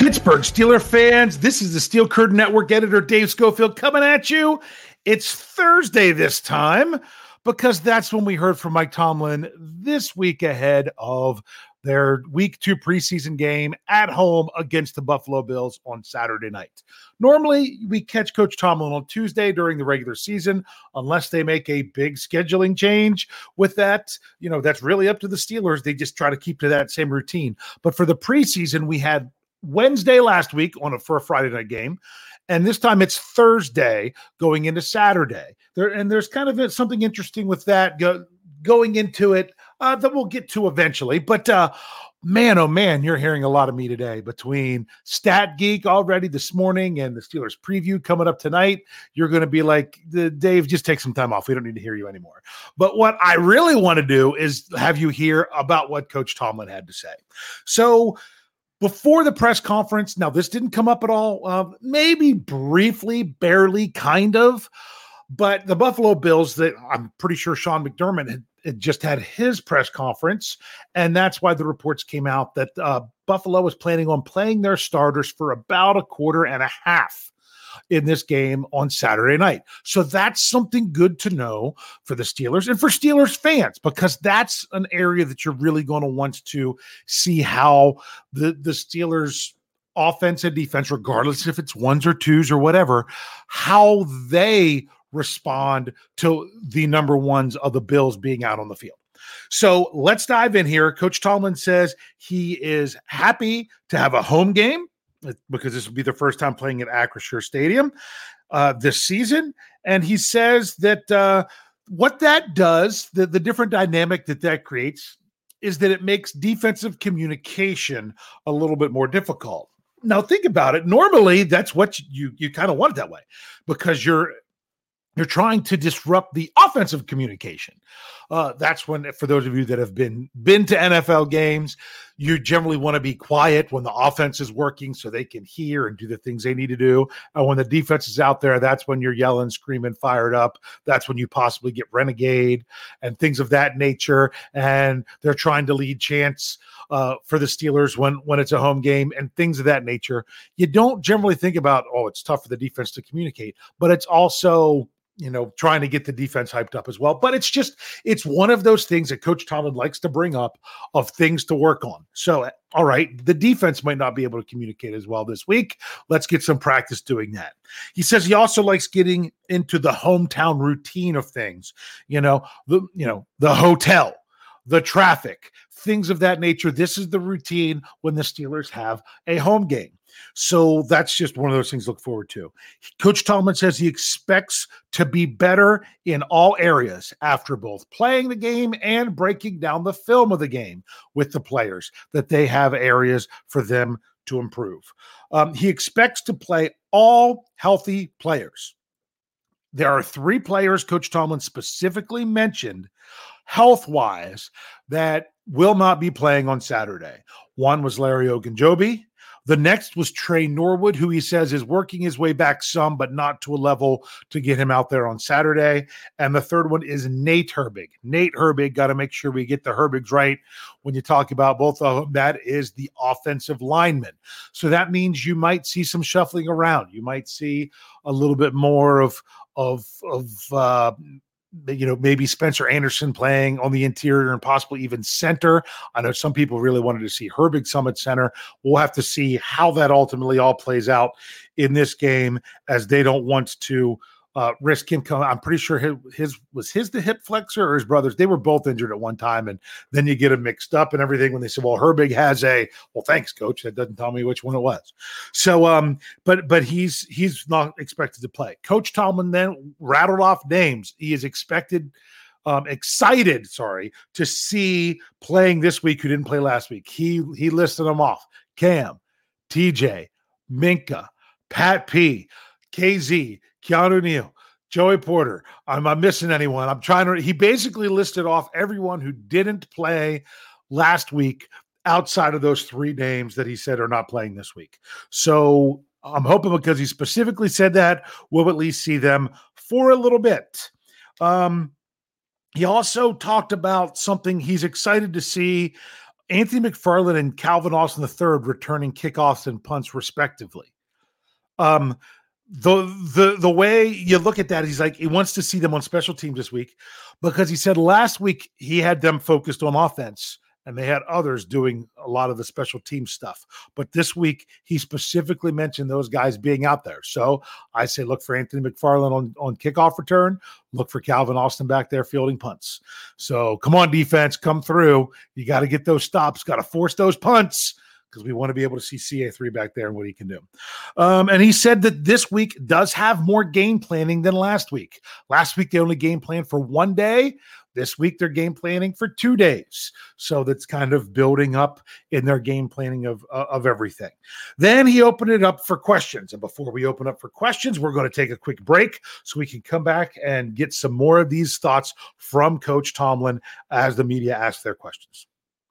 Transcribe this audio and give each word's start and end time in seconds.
Pittsburgh 0.00 0.40
Steeler 0.40 0.80
fans, 0.80 1.36
this 1.36 1.60
is 1.60 1.74
the 1.74 1.78
Steel 1.78 2.08
Curtain 2.08 2.34
Network 2.34 2.72
editor 2.72 3.02
Dave 3.02 3.30
Schofield 3.30 3.76
coming 3.76 4.02
at 4.02 4.30
you. 4.30 4.58
It's 5.04 5.34
Thursday 5.34 6.12
this 6.12 6.40
time 6.40 6.98
because 7.44 7.80
that's 7.80 8.10
when 8.10 8.24
we 8.24 8.34
heard 8.34 8.58
from 8.58 8.72
Mike 8.72 8.92
Tomlin 8.92 9.50
this 9.58 10.16
week 10.16 10.42
ahead 10.42 10.88
of 10.96 11.42
their 11.84 12.22
week 12.30 12.58
two 12.60 12.76
preseason 12.76 13.36
game 13.36 13.74
at 13.88 14.08
home 14.08 14.48
against 14.56 14.94
the 14.94 15.02
Buffalo 15.02 15.42
Bills 15.42 15.80
on 15.84 16.02
Saturday 16.02 16.48
night. 16.48 16.82
Normally, 17.20 17.80
we 17.86 18.00
catch 18.00 18.34
Coach 18.34 18.56
Tomlin 18.56 18.94
on 18.94 19.04
Tuesday 19.04 19.52
during 19.52 19.76
the 19.76 19.84
regular 19.84 20.14
season, 20.14 20.64
unless 20.94 21.28
they 21.28 21.42
make 21.42 21.68
a 21.68 21.82
big 21.82 22.16
scheduling 22.16 22.74
change 22.74 23.28
with 23.58 23.76
that. 23.76 24.16
You 24.38 24.48
know, 24.48 24.62
that's 24.62 24.82
really 24.82 25.08
up 25.08 25.20
to 25.20 25.28
the 25.28 25.36
Steelers. 25.36 25.82
They 25.82 25.92
just 25.92 26.16
try 26.16 26.30
to 26.30 26.38
keep 26.38 26.58
to 26.60 26.70
that 26.70 26.90
same 26.90 27.12
routine. 27.12 27.54
But 27.82 27.94
for 27.94 28.06
the 28.06 28.16
preseason, 28.16 28.86
we 28.86 28.98
had 28.98 29.30
Wednesday 29.62 30.20
last 30.20 30.54
week 30.54 30.74
on 30.82 30.94
a 30.94 30.98
for 30.98 31.16
a 31.16 31.20
Friday 31.20 31.50
night 31.50 31.68
game, 31.68 31.98
and 32.48 32.66
this 32.66 32.78
time 32.78 33.02
it's 33.02 33.18
Thursday 33.18 34.12
going 34.38 34.64
into 34.66 34.82
Saturday. 34.82 35.56
There 35.74 35.88
and 35.88 36.10
there's 36.10 36.28
kind 36.28 36.48
of 36.48 36.72
something 36.72 37.02
interesting 37.02 37.46
with 37.46 37.64
that 37.66 37.98
go, 37.98 38.24
going 38.62 38.96
into 38.96 39.34
it 39.34 39.52
uh, 39.80 39.96
that 39.96 40.14
we'll 40.14 40.26
get 40.26 40.48
to 40.50 40.66
eventually. 40.66 41.18
But 41.18 41.48
uh, 41.48 41.72
man, 42.22 42.58
oh 42.58 42.68
man, 42.68 43.02
you're 43.02 43.16
hearing 43.16 43.44
a 43.44 43.48
lot 43.48 43.68
of 43.68 43.74
me 43.74 43.88
today 43.88 44.20
between 44.20 44.86
Stat 45.04 45.56
Geek 45.56 45.86
already 45.86 46.28
this 46.28 46.52
morning 46.52 47.00
and 47.00 47.16
the 47.16 47.20
Steelers 47.20 47.54
preview 47.58 48.02
coming 48.02 48.28
up 48.28 48.38
tonight. 48.38 48.82
You're 49.14 49.28
going 49.28 49.40
to 49.40 49.46
be 49.46 49.62
like, 49.62 49.98
Dave, 50.10 50.68
just 50.68 50.84
take 50.84 51.00
some 51.00 51.14
time 51.14 51.32
off. 51.32 51.48
We 51.48 51.54
don't 51.54 51.64
need 51.64 51.76
to 51.76 51.80
hear 51.80 51.96
you 51.96 52.08
anymore. 52.08 52.42
But 52.76 52.96
what 52.96 53.16
I 53.20 53.34
really 53.34 53.76
want 53.76 53.96
to 53.98 54.06
do 54.06 54.34
is 54.34 54.68
have 54.76 54.98
you 54.98 55.08
hear 55.08 55.48
about 55.54 55.90
what 55.90 56.10
Coach 56.10 56.36
Tomlin 56.36 56.68
had 56.68 56.86
to 56.86 56.92
say. 56.92 57.14
So 57.64 58.18
before 58.80 59.24
the 59.24 59.32
press 59.32 59.60
conference. 59.60 60.18
Now, 60.18 60.30
this 60.30 60.48
didn't 60.48 60.70
come 60.70 60.88
up 60.88 61.04
at 61.04 61.10
all, 61.10 61.46
uh, 61.46 61.66
maybe 61.80 62.32
briefly, 62.32 63.22
barely, 63.22 63.88
kind 63.88 64.36
of. 64.36 64.68
But 65.28 65.66
the 65.66 65.76
Buffalo 65.76 66.14
Bills, 66.14 66.56
that 66.56 66.74
I'm 66.90 67.12
pretty 67.18 67.36
sure 67.36 67.54
Sean 67.54 67.86
McDermott 67.86 68.28
had, 68.28 68.44
had, 68.64 68.80
just 68.80 69.02
had 69.02 69.20
his 69.20 69.60
press 69.60 69.88
conference, 69.88 70.56
and 70.94 71.14
that's 71.14 71.40
why 71.40 71.54
the 71.54 71.64
reports 71.64 72.02
came 72.02 72.26
out 72.26 72.54
that 72.56 72.70
uh, 72.78 73.02
Buffalo 73.26 73.60
was 73.62 73.76
planning 73.76 74.08
on 74.08 74.22
playing 74.22 74.62
their 74.62 74.76
starters 74.76 75.30
for 75.30 75.52
about 75.52 75.96
a 75.96 76.02
quarter 76.02 76.46
and 76.46 76.62
a 76.62 76.70
half 76.84 77.29
in 77.90 78.04
this 78.04 78.22
game 78.22 78.66
on 78.72 78.90
Saturday 78.90 79.36
night. 79.36 79.62
So 79.84 80.02
that's 80.02 80.42
something 80.42 80.92
good 80.92 81.18
to 81.20 81.30
know 81.30 81.74
for 82.04 82.14
the 82.14 82.22
Steelers 82.22 82.68
and 82.68 82.78
for 82.78 82.88
Steelers 82.88 83.36
fans 83.36 83.78
because 83.78 84.16
that's 84.18 84.66
an 84.72 84.86
area 84.92 85.24
that 85.24 85.44
you're 85.44 85.54
really 85.54 85.82
going 85.82 86.02
to 86.02 86.08
want 86.08 86.44
to 86.46 86.78
see 87.06 87.40
how 87.40 87.96
the 88.32 88.52
the 88.60 88.72
Steelers 88.72 89.52
offense 89.96 90.44
and 90.44 90.54
defense 90.54 90.90
regardless 90.90 91.46
if 91.46 91.58
it's 91.58 91.74
ones 91.74 92.06
or 92.06 92.14
twos 92.14 92.50
or 92.50 92.58
whatever 92.58 93.06
how 93.48 94.04
they 94.28 94.86
respond 95.12 95.92
to 96.16 96.48
the 96.68 96.86
number 96.86 97.16
ones 97.16 97.56
of 97.56 97.72
the 97.72 97.80
Bills 97.80 98.16
being 98.16 98.44
out 98.44 98.60
on 98.60 98.68
the 98.68 98.76
field. 98.76 98.98
So 99.50 99.90
let's 99.92 100.26
dive 100.26 100.56
in 100.56 100.66
here. 100.66 100.92
Coach 100.92 101.20
Tomlin 101.20 101.56
says 101.56 101.94
he 102.16 102.54
is 102.54 102.96
happy 103.06 103.68
to 103.88 103.98
have 103.98 104.14
a 104.14 104.22
home 104.22 104.52
game 104.52 104.86
because 105.50 105.74
this 105.74 105.86
will 105.86 105.94
be 105.94 106.02
the 106.02 106.12
first 106.12 106.38
time 106.38 106.54
playing 106.54 106.82
at 106.82 106.88
Acrisure 106.88 107.42
Stadium 107.42 107.92
uh, 108.50 108.72
this 108.74 109.02
season. 109.04 109.54
And 109.84 110.04
he 110.04 110.16
says 110.16 110.76
that 110.76 111.10
uh, 111.10 111.44
what 111.88 112.18
that 112.20 112.54
does, 112.54 113.08
the, 113.12 113.26
the 113.26 113.40
different 113.40 113.72
dynamic 113.72 114.26
that 114.26 114.40
that 114.42 114.64
creates, 114.64 115.18
is 115.60 115.78
that 115.78 115.90
it 115.90 116.02
makes 116.02 116.32
defensive 116.32 116.98
communication 116.98 118.14
a 118.46 118.52
little 118.52 118.76
bit 118.76 118.92
more 118.92 119.06
difficult. 119.06 119.68
Now 120.02 120.22
think 120.22 120.46
about 120.46 120.74
it. 120.74 120.86
Normally, 120.86 121.42
that's 121.42 121.74
what 121.74 121.98
you 121.98 122.32
you 122.36 122.50
kind 122.50 122.70
of 122.70 122.78
want 122.78 122.92
it 122.92 122.96
that 122.96 123.10
way 123.10 123.20
because 123.66 124.04
you're 124.04 124.32
you're 125.16 125.26
trying 125.26 125.62
to 125.64 125.76
disrupt 125.76 126.32
the 126.34 126.50
offensive 126.56 127.06
communication. 127.06 127.74
Uh, 128.30 128.54
that's 128.58 128.86
when, 128.86 129.12
for 129.12 129.26
those 129.26 129.46
of 129.46 129.56
you 129.56 129.64
that 129.66 129.78
have 129.78 129.94
been 129.94 130.30
been 130.42 130.64
to 130.66 130.76
NFL 130.76 131.30
games, 131.30 131.76
you 132.20 132.38
generally 132.38 132.76
want 132.76 132.94
to 132.94 133.00
be 133.00 133.14
quiet 133.14 133.72
when 133.72 133.82
the 133.82 133.92
offense 133.94 134.40
is 134.40 134.52
working 134.52 134.92
so 134.92 135.08
they 135.08 135.24
can 135.24 135.42
hear 135.42 135.86
and 135.86 135.96
do 135.96 136.06
the 136.06 136.18
things 136.18 136.42
they 136.42 136.52
need 136.52 136.66
to 136.66 136.76
do. 136.76 137.08
And 137.34 137.46
when 137.46 137.56
the 137.56 137.64
defense 137.64 138.08
is 138.08 138.20
out 138.20 138.42
there, 138.42 138.60
that's 138.60 138.86
when 138.86 139.00
you're 139.00 139.14
yelling, 139.14 139.48
screaming, 139.48 139.94
fired 139.94 140.34
up. 140.34 140.58
That's 140.84 141.08
when 141.08 141.16
you 141.16 141.26
possibly 141.26 141.72
get 141.72 141.86
renegade 141.92 142.66
and 143.00 143.18
things 143.18 143.40
of 143.40 143.48
that 143.50 143.78
nature. 143.78 144.32
And 144.52 145.06
they're 145.22 145.32
trying 145.32 145.64
to 145.64 145.74
lead 145.74 145.98
chance 145.98 146.58
uh, 146.90 147.14
for 147.24 147.38
the 147.38 147.46
Steelers 147.46 147.96
when 147.96 148.16
when 148.26 148.38
it's 148.38 148.52
a 148.52 148.60
home 148.60 148.82
game 148.82 149.14
and 149.16 149.34
things 149.34 149.58
of 149.58 149.64
that 149.64 149.86
nature. 149.86 150.26
You 150.58 150.66
don't 150.66 151.02
generally 151.02 151.36
think 151.36 151.56
about, 151.56 151.86
oh, 151.90 152.06
it's 152.06 152.22
tough 152.22 152.42
for 152.42 152.50
the 152.50 152.56
defense 152.58 152.90
to 152.90 153.02
communicate, 153.02 153.56
but 153.78 153.90
it's 153.90 154.04
also 154.04 154.90
you 155.20 155.30
know, 155.30 155.52
trying 155.56 155.82
to 155.82 155.88
get 155.88 156.04
the 156.04 156.12
defense 156.12 156.50
hyped 156.50 156.74
up 156.74 156.88
as 156.88 156.98
well. 156.98 157.14
But 157.14 157.34
it's 157.34 157.50
just, 157.50 157.76
it's 158.04 158.24
one 158.24 158.50
of 158.50 158.64
those 158.64 158.86
things 158.86 159.10
that 159.10 159.18
Coach 159.18 159.46
Tomlin 159.46 159.74
likes 159.74 159.98
to 160.00 160.08
bring 160.08 160.34
up 160.34 160.58
of 160.94 161.10
things 161.10 161.44
to 161.44 161.54
work 161.54 161.84
on. 161.84 162.06
So, 162.14 162.50
all 162.72 162.84
right, 162.84 163.24
the 163.26 163.34
defense 163.34 163.84
might 163.84 163.98
not 163.98 164.16
be 164.16 164.24
able 164.24 164.40
to 164.40 164.48
communicate 164.48 164.94
as 164.94 165.06
well 165.06 165.24
this 165.24 165.46
week. 165.46 165.78
Let's 166.08 166.26
get 166.26 166.42
some 166.42 166.58
practice 166.58 167.00
doing 167.02 167.32
that. 167.32 167.52
He 167.94 168.02
says 168.02 168.24
he 168.24 168.34
also 168.34 168.62
likes 168.62 168.86
getting 168.86 169.32
into 169.48 169.78
the 169.78 169.90
hometown 169.90 170.58
routine 170.58 171.16
of 171.16 171.26
things. 171.26 171.74
You 172.08 172.20
know, 172.20 172.44
the 172.66 172.80
you 172.94 173.06
know 173.06 173.26
the 173.38 173.54
hotel, 173.54 174.14
the 174.70 174.80
traffic, 174.80 175.50
things 175.72 176.10
of 176.10 176.20
that 176.20 176.38
nature. 176.38 176.70
This 176.70 176.96
is 176.96 177.08
the 177.08 177.18
routine 177.18 177.82
when 178.02 178.14
the 178.14 178.22
Steelers 178.22 178.70
have 178.70 179.02
a 179.26 179.36
home 179.36 179.66
game. 179.66 179.98
So 180.34 180.82
that's 180.82 181.16
just 181.16 181.36
one 181.36 181.50
of 181.50 181.56
those 181.56 181.70
things 181.70 181.84
to 181.84 181.90
look 181.90 182.00
forward 182.00 182.28
to. 182.30 182.52
Coach 183.00 183.24
Tomlin 183.24 183.56
says 183.56 183.76
he 183.76 183.88
expects 183.88 184.68
to 184.92 185.04
be 185.04 185.26
better 185.26 185.84
in 186.04 186.22
all 186.24 186.56
areas 186.60 187.12
after 187.20 187.56
both 187.56 187.88
playing 187.90 188.28
the 188.28 188.36
game 188.36 188.72
and 188.80 189.16
breaking 189.16 189.58
down 189.58 189.82
the 189.82 189.92
film 189.92 190.30
of 190.30 190.38
the 190.38 190.48
game 190.48 190.84
with 191.14 191.32
the 191.32 191.40
players, 191.40 191.90
that 192.12 192.28
they 192.28 192.46
have 192.46 192.72
areas 192.72 193.26
for 193.48 193.62
them 193.62 193.98
to 194.26 194.38
improve. 194.38 194.84
Um, 195.32 195.52
he 195.52 195.68
expects 195.68 196.22
to 196.22 196.34
play 196.34 196.70
all 196.92 197.46
healthy 197.56 198.12
players. 198.20 198.76
There 199.72 199.90
are 199.90 200.02
three 200.02 200.38
players 200.38 200.84
Coach 200.84 201.10
Tomlin 201.10 201.40
specifically 201.40 202.24
mentioned 202.24 202.88
health 203.50 203.88
wise 203.88 204.48
that 204.88 205.32
will 205.48 205.74
not 205.74 205.98
be 205.98 206.08
playing 206.08 206.48
on 206.48 206.60
Saturday. 206.60 207.16
One 207.56 207.82
was 207.82 207.98
Larry 207.98 208.28
Ogunjobi. 208.28 209.02
The 209.46 209.56
next 209.56 209.96
was 209.96 210.12
Tre 210.12 210.46
Norwood, 210.46 210.94
who 210.94 211.10
he 211.10 211.20
says 211.20 211.52
is 211.52 211.64
working 211.64 212.00
his 212.00 212.16
way 212.16 212.32
back 212.32 212.62
some, 212.62 212.96
but 212.96 213.12
not 213.12 213.40
to 213.40 213.54
a 213.54 213.56
level 213.56 214.06
to 214.30 214.40
get 214.40 214.56
him 214.56 214.70
out 214.70 214.88
there 214.88 215.08
on 215.08 215.18
Saturday. 215.18 215.88
And 216.20 216.32
the 216.32 216.40
third 216.40 216.70
one 216.70 216.84
is 216.84 217.08
Nate 217.08 217.50
Herbig. 217.50 217.88
Nate 218.04 218.34
Herbig, 218.34 218.74
got 218.74 218.86
to 218.86 218.94
make 218.94 219.10
sure 219.10 219.32
we 219.32 219.44
get 219.44 219.64
the 219.64 219.72
Herbigs 219.72 220.12
right 220.12 220.38
when 220.82 220.94
you 220.94 221.02
talk 221.02 221.32
about 221.32 221.58
both 221.58 221.82
of 221.82 222.04
them. 222.04 222.12
That 222.12 222.38
is 222.46 222.70
the 222.70 222.88
offensive 223.02 223.60
lineman. 223.60 224.12
So 224.52 224.68
that 224.68 224.92
means 224.92 225.26
you 225.26 225.34
might 225.34 225.66
see 225.66 225.82
some 225.82 226.02
shuffling 226.02 226.46
around. 226.46 226.92
You 226.92 227.02
might 227.02 227.28
see 227.28 227.72
a 228.04 228.12
little 228.12 228.36
bit 228.36 228.54
more 228.54 229.00
of 229.00 229.20
of 229.56 229.84
of 230.04 230.30
uh, 230.52 230.92
you 231.66 231.86
know, 231.86 231.96
maybe 231.96 232.26
Spencer 232.26 232.68
Anderson 232.68 233.12
playing 233.12 233.58
on 233.58 233.72
the 233.72 233.84
interior 233.84 234.32
and 234.32 234.40
possibly 234.40 234.82
even 234.82 235.02
center. 235.02 235.62
I 235.94 236.02
know 236.02 236.12
some 236.12 236.32
people 236.32 236.60
really 236.60 236.80
wanted 236.80 237.00
to 237.00 237.08
see 237.08 237.28
Herbig 237.28 237.66
Summit 237.66 237.98
Center. 237.98 238.32
We'll 238.62 238.80
have 238.80 238.92
to 238.92 239.02
see 239.02 239.36
how 239.42 239.72
that 239.72 239.90
ultimately 239.90 240.38
all 240.38 240.54
plays 240.54 240.88
out 240.88 241.10
in 241.56 241.72
this 241.72 241.94
game 241.94 242.38
as 242.68 242.86
they 242.86 243.02
don't 243.02 243.24
want 243.24 243.58
to 243.60 243.98
uh, 244.36 244.52
risk 244.60 244.90
him 244.90 245.02
coming. 245.02 245.26
I'm 245.26 245.40
pretty 245.40 245.58
sure 245.58 245.78
his, 245.78 245.96
his, 246.14 246.38
was 246.52 246.70
his 246.70 246.90
the 246.90 247.00
hip 247.00 247.22
flexor 247.24 247.68
or 247.68 247.74
his 247.74 247.84
brothers. 247.84 248.14
They 248.14 248.26
were 248.26 248.36
both 248.36 248.66
injured 248.66 248.92
at 248.92 249.00
one 249.00 249.16
time, 249.16 249.48
and 249.48 249.58
then 249.90 250.06
you 250.06 250.14
get 250.14 250.28
them 250.28 250.42
mixed 250.42 250.74
up 250.74 250.92
and 250.92 251.02
everything. 251.02 251.32
When 251.32 251.42
they 251.42 251.48
said, 251.48 251.64
"Well, 251.64 251.78
Herbig 251.78 252.12
has 252.12 252.44
a," 252.44 252.68
well, 252.94 253.04
thanks, 253.06 253.32
coach. 253.32 253.62
That 253.62 253.74
doesn't 253.74 253.96
tell 253.96 254.12
me 254.12 254.24
which 254.24 254.44
one 254.44 254.54
it 254.54 254.60
was. 254.60 254.92
So, 255.32 255.66
um, 255.66 255.98
but 256.24 256.46
but 256.46 256.62
he's 256.62 257.00
he's 257.08 257.44
not 257.48 257.72
expected 257.78 258.20
to 258.22 258.28
play. 258.28 258.56
Coach 258.62 258.92
Tomlin 258.92 259.32
then 259.32 259.74
rattled 259.80 260.20
off 260.20 260.48
names. 260.48 260.94
He 260.98 261.12
is 261.12 261.24
expected. 261.24 261.90
Um, 262.46 262.66
excited, 262.66 263.46
sorry, 263.46 263.92
to 264.14 264.24
see 264.24 264.98
playing 265.20 265.60
this 265.60 265.82
week 265.82 266.00
who 266.00 266.08
didn't 266.08 266.24
play 266.24 266.38
last 266.38 266.70
week. 266.70 266.88
He 266.88 267.22
he 267.36 267.50
listed 267.50 267.84
them 267.84 268.00
off: 268.00 268.26
Cam, 268.56 268.98
TJ, 269.50 270.08
Minkah, 270.50 271.08
Pat 271.50 271.86
P, 271.86 272.28
KZ, 272.72 273.40
Keanu 273.64 274.02
Neal, 274.02 274.34
Joey 274.70 274.98
Porter. 274.98 275.44
Am 275.66 275.86
I 275.86 275.94
missing 275.94 276.30
anyone? 276.30 276.68
I'm 276.68 276.80
trying 276.80 277.06
to. 277.06 277.20
He 277.20 277.32
basically 277.32 277.88
listed 277.88 278.26
off 278.26 278.48
everyone 278.54 279.00
who 279.00 279.12
didn't 279.12 279.70
play 279.70 280.24
last 280.70 281.12
week 281.12 281.48
outside 281.86 282.34
of 282.34 282.42
those 282.42 282.64
three 282.64 282.92
names 282.92 283.34
that 283.34 283.46
he 283.46 283.56
said 283.56 283.80
are 283.80 283.88
not 283.88 284.08
playing 284.08 284.34
this 284.34 284.54
week. 284.54 284.78
So 285.10 285.82
I'm 286.04 286.24
hoping 286.24 286.54
because 286.54 286.78
he 286.78 286.86
specifically 286.86 287.48
said 287.48 287.74
that, 287.74 288.04
we'll 288.30 288.48
at 288.48 288.56
least 288.56 288.84
see 288.84 288.98
them 288.98 289.30
for 289.56 289.90
a 289.90 289.96
little 289.96 290.18
bit. 290.18 290.70
Um, 291.20 291.72
he 292.54 292.64
also 292.64 293.12
talked 293.12 293.52
about 293.52 293.96
something 293.96 294.40
he's 294.40 294.64
excited 294.64 295.12
to 295.12 295.20
see 295.20 295.74
Anthony 296.28 296.68
McFarland 296.68 297.18
and 297.18 297.36
Calvin 297.36 297.74
Austin 297.74 298.02
III 298.04 298.38
returning 298.42 298.92
kickoffs 298.92 299.46
and 299.46 299.62
punts, 299.62 299.94
respectively. 299.94 300.72
Um, 301.58 301.96
the 302.50 302.86
the 303.14 303.36
the 303.38 303.50
way 303.50 303.86
you 303.86 304.18
look 304.18 304.38
at 304.38 304.48
that, 304.48 304.64
he's 304.64 304.80
like 304.80 304.96
he 304.96 305.06
wants 305.06 305.32
to 305.34 305.42
see 305.42 305.60
them 305.60 305.72
on 305.72 305.82
special 305.82 306.14
teams 306.14 306.36
this 306.36 306.50
week 306.50 306.76
because 307.22 307.48
he 307.48 307.56
said 307.56 307.76
last 307.76 308.20
week 308.20 308.50
he 308.56 308.78
had 308.78 309.00
them 309.00 309.20
focused 309.20 309.62
on 309.62 309.76
offense 309.76 310.38
and 310.66 310.76
they 310.76 310.84
had 310.84 311.02
others 311.08 311.44
doing 311.44 311.88
a 311.96 312.08
lot 312.08 312.28
of 312.28 312.36
the 312.36 312.44
special 312.44 312.80
team 312.80 313.06
stuff. 313.06 313.46
But 313.76 313.92
this 313.92 314.16
week 314.16 314.46
he 314.64 314.78
specifically 314.78 315.52
mentioned 315.52 315.88
those 315.88 316.08
guys 316.08 316.36
being 316.36 316.64
out 316.64 316.84
there. 316.84 317.00
So 317.02 317.42
I 317.72 317.86
say 317.86 318.02
look 318.02 318.22
for 318.22 318.34
Anthony 318.34 318.68
McFarland 318.68 319.12
on, 319.12 319.34
on 319.38 319.56
kickoff 319.56 319.96
return, 319.96 320.38
look 320.72 320.90
for 320.90 321.00
Calvin 321.00 321.36
Austin 321.36 321.66
back 321.66 321.88
there 321.88 322.04
fielding 322.04 322.36
punts. 322.38 322.80
So 323.16 323.58
come 323.58 323.74
on, 323.74 323.90
defense, 323.90 324.36
come 324.36 324.60
through. 324.60 325.08
You 325.34 325.46
got 325.46 325.60
to 325.60 325.68
get 325.68 325.84
those 325.84 326.04
stops, 326.04 326.42
got 326.42 326.56
to 326.56 326.62
force 326.62 326.94
those 326.94 327.16
punts 327.16 327.74
because 328.10 328.24
we 328.24 328.32
want 328.32 328.50
to 328.50 328.54
be 328.54 328.62
able 328.62 328.76
to 328.76 328.82
see 328.82 328.96
CA3 328.96 329.52
back 329.52 329.74
there 329.74 329.86
and 329.86 329.96
what 329.96 330.06
he 330.06 330.12
can 330.12 330.28
do. 330.28 330.40
Um, 330.96 331.28
and 331.28 331.42
he 331.42 331.52
said 331.52 331.82
that 331.82 332.04
this 332.04 332.30
week 332.30 332.58
does 332.66 332.92
have 332.92 333.24
more 333.24 333.44
game 333.44 333.78
planning 333.78 334.22
than 334.22 334.34
last 334.34 334.72
week. 334.72 335.00
Last 335.28 335.56
week, 335.56 335.70
they 335.70 335.78
only 335.78 335.96
game 335.96 336.20
planned 336.20 336.48
for 336.48 336.60
one 336.60 336.94
day. 336.94 337.36
This 337.74 337.96
week, 337.96 338.18
they're 338.18 338.28
game 338.28 338.52
planning 338.52 338.92
for 338.92 339.06
two 339.06 339.36
days. 339.36 339.92
So 340.16 340.42
that's 340.42 340.66
kind 340.66 340.92
of 340.92 341.12
building 341.12 341.54
up 341.54 341.80
in 342.10 342.24
their 342.24 342.40
game 342.40 342.68
planning 342.68 343.06
of, 343.06 343.24
uh, 343.32 343.46
of 343.48 343.64
everything. 343.64 344.10
Then 344.58 344.88
he 344.88 345.02
opened 345.02 345.30
it 345.30 345.44
up 345.44 345.64
for 345.64 345.76
questions. 345.76 346.32
And 346.32 346.40
before 346.40 346.72
we 346.72 346.84
open 346.84 347.06
up 347.06 347.20
for 347.20 347.28
questions, 347.28 347.78
we're 347.78 347.92
going 347.92 348.10
to 348.10 348.14
take 348.14 348.30
a 348.30 348.36
quick 348.36 348.60
break 348.64 349.00
so 349.22 349.38
we 349.38 349.46
can 349.46 349.62
come 349.62 349.84
back 349.84 350.14
and 350.24 350.56
get 350.56 350.72
some 350.72 350.92
more 350.92 351.20
of 351.20 351.30
these 351.30 351.58
thoughts 351.58 351.94
from 352.16 352.58
Coach 352.58 352.92
Tomlin 352.92 353.40
as 353.70 353.94
the 353.94 354.04
media 354.04 354.36
asks 354.36 354.64
their 354.64 354.74
questions. 354.74 355.28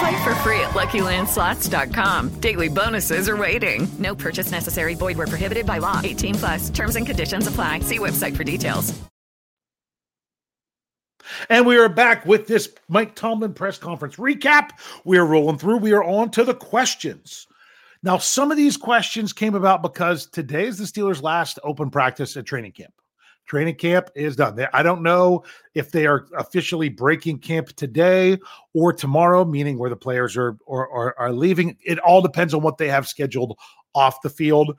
Play 0.00 0.24
for 0.24 0.34
free 0.36 0.60
at 0.60 0.70
LuckyLandSlots.com. 0.70 2.40
Daily 2.40 2.68
bonuses 2.68 3.28
are 3.28 3.36
waiting. 3.36 3.86
No 3.98 4.14
purchase 4.14 4.50
necessary. 4.50 4.94
Void 4.94 5.18
where 5.18 5.26
prohibited 5.26 5.66
by 5.66 5.76
law. 5.76 6.00
18 6.02 6.34
plus. 6.36 6.70
Terms 6.70 6.96
and 6.96 7.06
conditions 7.06 7.46
apply. 7.46 7.80
See 7.80 7.98
website 7.98 8.34
for 8.34 8.42
details. 8.42 8.98
And 11.50 11.66
we 11.66 11.76
are 11.76 11.88
back 11.88 12.24
with 12.24 12.46
this 12.46 12.70
Mike 12.88 13.14
Tomlin 13.14 13.52
press 13.52 13.76
conference 13.78 14.16
recap. 14.16 14.70
We 15.04 15.18
are 15.18 15.26
rolling 15.26 15.58
through. 15.58 15.78
We 15.78 15.92
are 15.92 16.04
on 16.04 16.30
to 16.30 16.44
the 16.44 16.54
questions. 16.54 17.46
Now, 18.02 18.16
some 18.16 18.50
of 18.50 18.56
these 18.56 18.78
questions 18.78 19.34
came 19.34 19.54
about 19.54 19.82
because 19.82 20.26
today 20.26 20.66
is 20.66 20.78
the 20.78 20.84
Steelers' 20.84 21.22
last 21.22 21.58
open 21.62 21.90
practice 21.90 22.36
at 22.38 22.46
training 22.46 22.72
camp. 22.72 22.94
Training 23.50 23.74
camp 23.74 24.10
is 24.14 24.36
done. 24.36 24.64
I 24.72 24.84
don't 24.84 25.02
know 25.02 25.42
if 25.74 25.90
they 25.90 26.06
are 26.06 26.28
officially 26.38 26.88
breaking 26.88 27.40
camp 27.40 27.70
today 27.70 28.38
or 28.74 28.92
tomorrow, 28.92 29.44
meaning 29.44 29.76
where 29.76 29.90
the 29.90 29.96
players 29.96 30.36
are 30.36 30.56
or, 30.66 30.86
or 30.86 31.18
are 31.18 31.32
leaving. 31.32 31.76
It 31.84 31.98
all 31.98 32.22
depends 32.22 32.54
on 32.54 32.62
what 32.62 32.78
they 32.78 32.86
have 32.86 33.08
scheduled 33.08 33.58
off 33.92 34.22
the 34.22 34.30
field. 34.30 34.78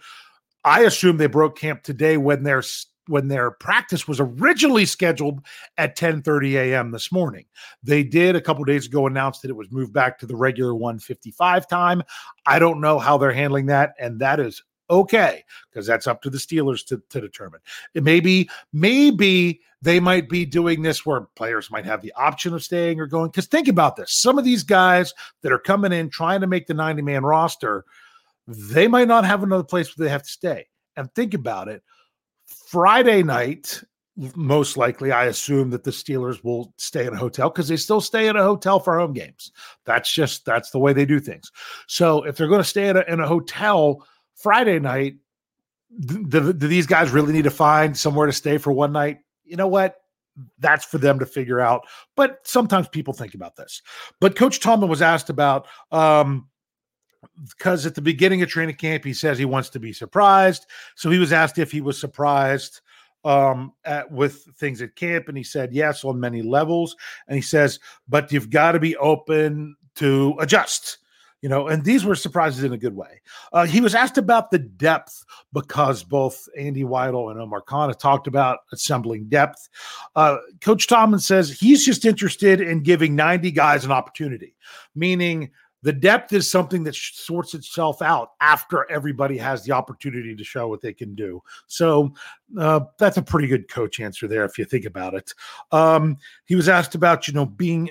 I 0.64 0.84
assume 0.84 1.18
they 1.18 1.28
broke 1.28 1.60
camp 1.60 1.84
today 1.84 2.16
when 2.16 2.44
their 2.44 2.64
when 3.08 3.28
their 3.28 3.52
practice 3.52 4.08
was 4.08 4.22
originally 4.22 4.86
scheduled 4.86 5.46
at 5.78 5.98
10:30 5.98 6.54
a.m. 6.54 6.92
this 6.92 7.12
morning. 7.12 7.48
They 7.84 8.04
did 8.04 8.38
a 8.38 8.42
couple 8.42 8.64
days 8.64 8.86
ago 8.86 9.06
announce 9.06 9.42
that 9.42 9.50
it 9.50 9.58
was 9.58 9.70
moved 9.70 9.92
back 9.92 10.18
to 10.20 10.26
the 10.26 10.38
regular 10.38 10.74
155 10.74 11.68
time. 11.68 12.04
I 12.46 12.58
don't 12.58 12.80
know 12.80 13.00
how 13.00 13.18
they're 13.18 13.34
handling 13.34 13.66
that 13.66 13.96
and 14.00 14.22
that 14.22 14.40
is 14.40 14.64
okay 14.92 15.44
because 15.70 15.88
that's 15.88 16.06
up 16.06 16.22
to 16.22 16.30
the 16.30 16.38
Steelers 16.38 16.86
to, 16.88 17.02
to 17.10 17.20
determine. 17.20 17.62
It 17.94 18.04
maybe 18.04 18.50
maybe 18.74 19.62
they 19.82 20.00
might 20.00 20.30
be 20.30 20.46
doing 20.46 20.82
this 20.82 21.06
where 21.06 21.22
players 21.36 21.72
might 21.72 21.86
have 21.86 22.02
the 22.02 22.14
option 22.16 22.54
of 22.54 22.64
staying 22.64 23.00
or 23.00 23.08
going 23.08 23.32
cuz 23.32 23.48
think 23.48 23.68
about 23.68 23.96
this. 23.96 24.14
Some 24.14 24.38
of 24.38 24.46
these 24.46 24.64
guys 24.64 25.14
that 25.42 25.52
are 25.52 25.60
coming 25.60 25.94
in 25.94 26.10
trying 26.10 26.42
to 26.42 26.48
make 26.48 26.68
the 26.68 26.74
90 26.74 27.02
man 27.02 27.24
roster, 27.24 27.86
they 28.48 28.88
might 28.88 29.08
not 29.08 29.26
have 29.26 29.42
another 29.42 29.64
place 29.64 29.96
where 29.96 30.06
they 30.06 30.12
have 30.12 30.24
to 30.24 30.30
stay. 30.30 30.68
And 30.96 31.14
think 31.16 31.34
about 31.34 31.70
it. 31.70 31.84
Friday 32.68 33.24
night, 33.24 33.82
most 34.36 34.78
likely, 34.78 35.12
I 35.12 35.26
assume 35.26 35.70
that 35.70 35.84
the 35.84 35.92
Steelers 35.92 36.44
will 36.44 36.74
stay 36.78 37.08
in 37.08 37.14
a 37.14 37.18
hotel 37.18 37.50
because 37.50 37.68
they 37.68 37.78
still 37.78 38.02
stay 38.02 38.28
in 38.28 38.36
a 38.36 38.44
hotel 38.44 38.80
for 38.80 39.00
home 39.00 39.14
games. 39.14 39.52
That's 39.86 40.14
just 40.14 40.46
that's 40.46 40.70
the 40.70 40.80
way 40.80 40.94
they 40.94 41.06
do 41.06 41.20
things. 41.20 41.52
So 41.88 42.24
if 42.24 42.36
they're 42.36 42.48
going 42.48 42.62
to 42.62 42.68
stay 42.68 42.90
in 42.90 42.98
a, 42.98 43.04
in 43.08 43.20
a 43.20 43.28
hotel 43.28 44.06
Friday 44.42 44.80
night, 44.80 45.16
do, 46.00 46.54
do 46.54 46.68
these 46.68 46.88
guys 46.88 47.12
really 47.12 47.34
need 47.34 47.44
to 47.44 47.52
find 47.52 47.98
somewhere 47.98 48.28
to 48.28 48.34
stay 48.34 48.58
for 48.58 48.72
one 48.72 48.92
night? 48.92 49.20
You 49.44 49.58
know 49.58 49.68
what? 49.68 49.98
That's 50.60 50.86
for 50.86 50.98
them 50.98 51.20
to 51.20 51.26
figure 51.26 51.60
out. 51.60 51.86
But 52.16 52.40
sometimes 52.44 52.88
people 52.88 53.14
think 53.14 53.34
about 53.34 53.56
this. 53.56 53.82
But 54.20 54.36
Coach 54.36 54.60
Tomlin 54.62 54.90
was 54.90 55.02
asked 55.02 55.30
about 55.30 55.68
um, 55.92 56.48
because 57.50 57.86
at 57.86 57.96
the 57.96 58.02
beginning 58.02 58.42
of 58.42 58.50
training 58.50 58.76
camp, 58.76 59.04
he 59.04 59.14
says 59.14 59.38
he 59.38 59.46
wants 59.46 59.70
to 59.70 59.80
be 59.80 59.94
surprised. 59.94 60.66
So 60.96 61.10
he 61.10 61.20
was 61.20 61.34
asked 61.34 61.58
if 61.58 61.72
he 61.72 61.82
was 61.82 62.00
surprised 62.00 62.82
um, 63.26 63.74
at, 63.84 64.12
with 64.12 64.46
things 64.56 64.82
at 64.82 64.96
camp, 64.96 65.28
and 65.28 65.38
he 65.38 65.44
said 65.44 65.74
yes 65.74 66.04
on 66.04 66.20
many 66.20 66.42
levels. 66.42 66.96
And 67.28 67.36
he 67.36 67.42
says, 67.42 67.80
but 68.08 68.32
you've 68.32 68.50
got 68.50 68.72
to 68.72 68.80
be 68.80 68.96
open 68.98 69.76
to 69.96 70.36
adjust. 70.40 71.00
You 71.42 71.50
know, 71.50 71.68
and 71.68 71.84
these 71.84 72.06
were 72.06 72.16
surprises 72.16 72.64
in 72.64 72.72
a 72.72 72.78
good 72.78 72.96
way. 72.96 73.22
Uh, 73.52 73.66
he 73.66 73.82
was 73.82 73.96
asked 73.96 74.20
about 74.20 74.52
the 74.52 74.60
depth 74.60 75.26
because 75.54 76.04
both 76.04 76.48
Andy 76.58 76.84
Weidl 76.84 77.32
and 77.32 77.40
Omar 77.40 77.62
Khan 77.62 77.92
talked 77.96 78.28
about 78.28 78.60
assembling 78.72 79.28
depth. 79.28 79.68
Uh, 80.16 80.38
Coach 80.62 80.88
Tomlin 80.88 81.20
says 81.20 81.50
he's 81.52 81.84
just 81.84 82.06
interested 82.06 82.62
in 82.62 82.84
giving 82.84 83.16
90 83.16 83.52
guys 83.52 83.84
an 83.86 83.92
opportunity, 83.92 84.56
meaning 84.94 85.50
the 85.84 85.94
depth 85.94 86.32
is 86.34 86.50
something 86.50 86.84
that 86.84 86.96
sorts 86.96 87.54
itself 87.54 88.02
out 88.02 88.32
after 88.40 88.90
everybody 88.92 89.38
has 89.38 89.64
the 89.64 89.72
opportunity 89.72 90.36
to 90.36 90.44
show 90.44 90.68
what 90.68 90.82
they 90.82 90.94
can 90.94 91.16
do. 91.16 91.42
So 91.68 92.14
uh, 92.58 92.82
that's 93.00 93.18
a 93.18 93.24
pretty 93.24 93.48
good 93.48 93.68
coach 93.68 94.00
answer 94.00 94.28
there 94.28 94.46
if 94.46 94.58
you 94.58 94.66
think 94.66 94.86
about 94.86 95.16
it. 95.16 95.34
Um, 95.72 96.18
he 96.46 96.56
was 96.56 96.70
asked 96.70 96.96
about 96.96 97.28
you 97.28 97.34
know 97.34 97.46
being 97.46 97.90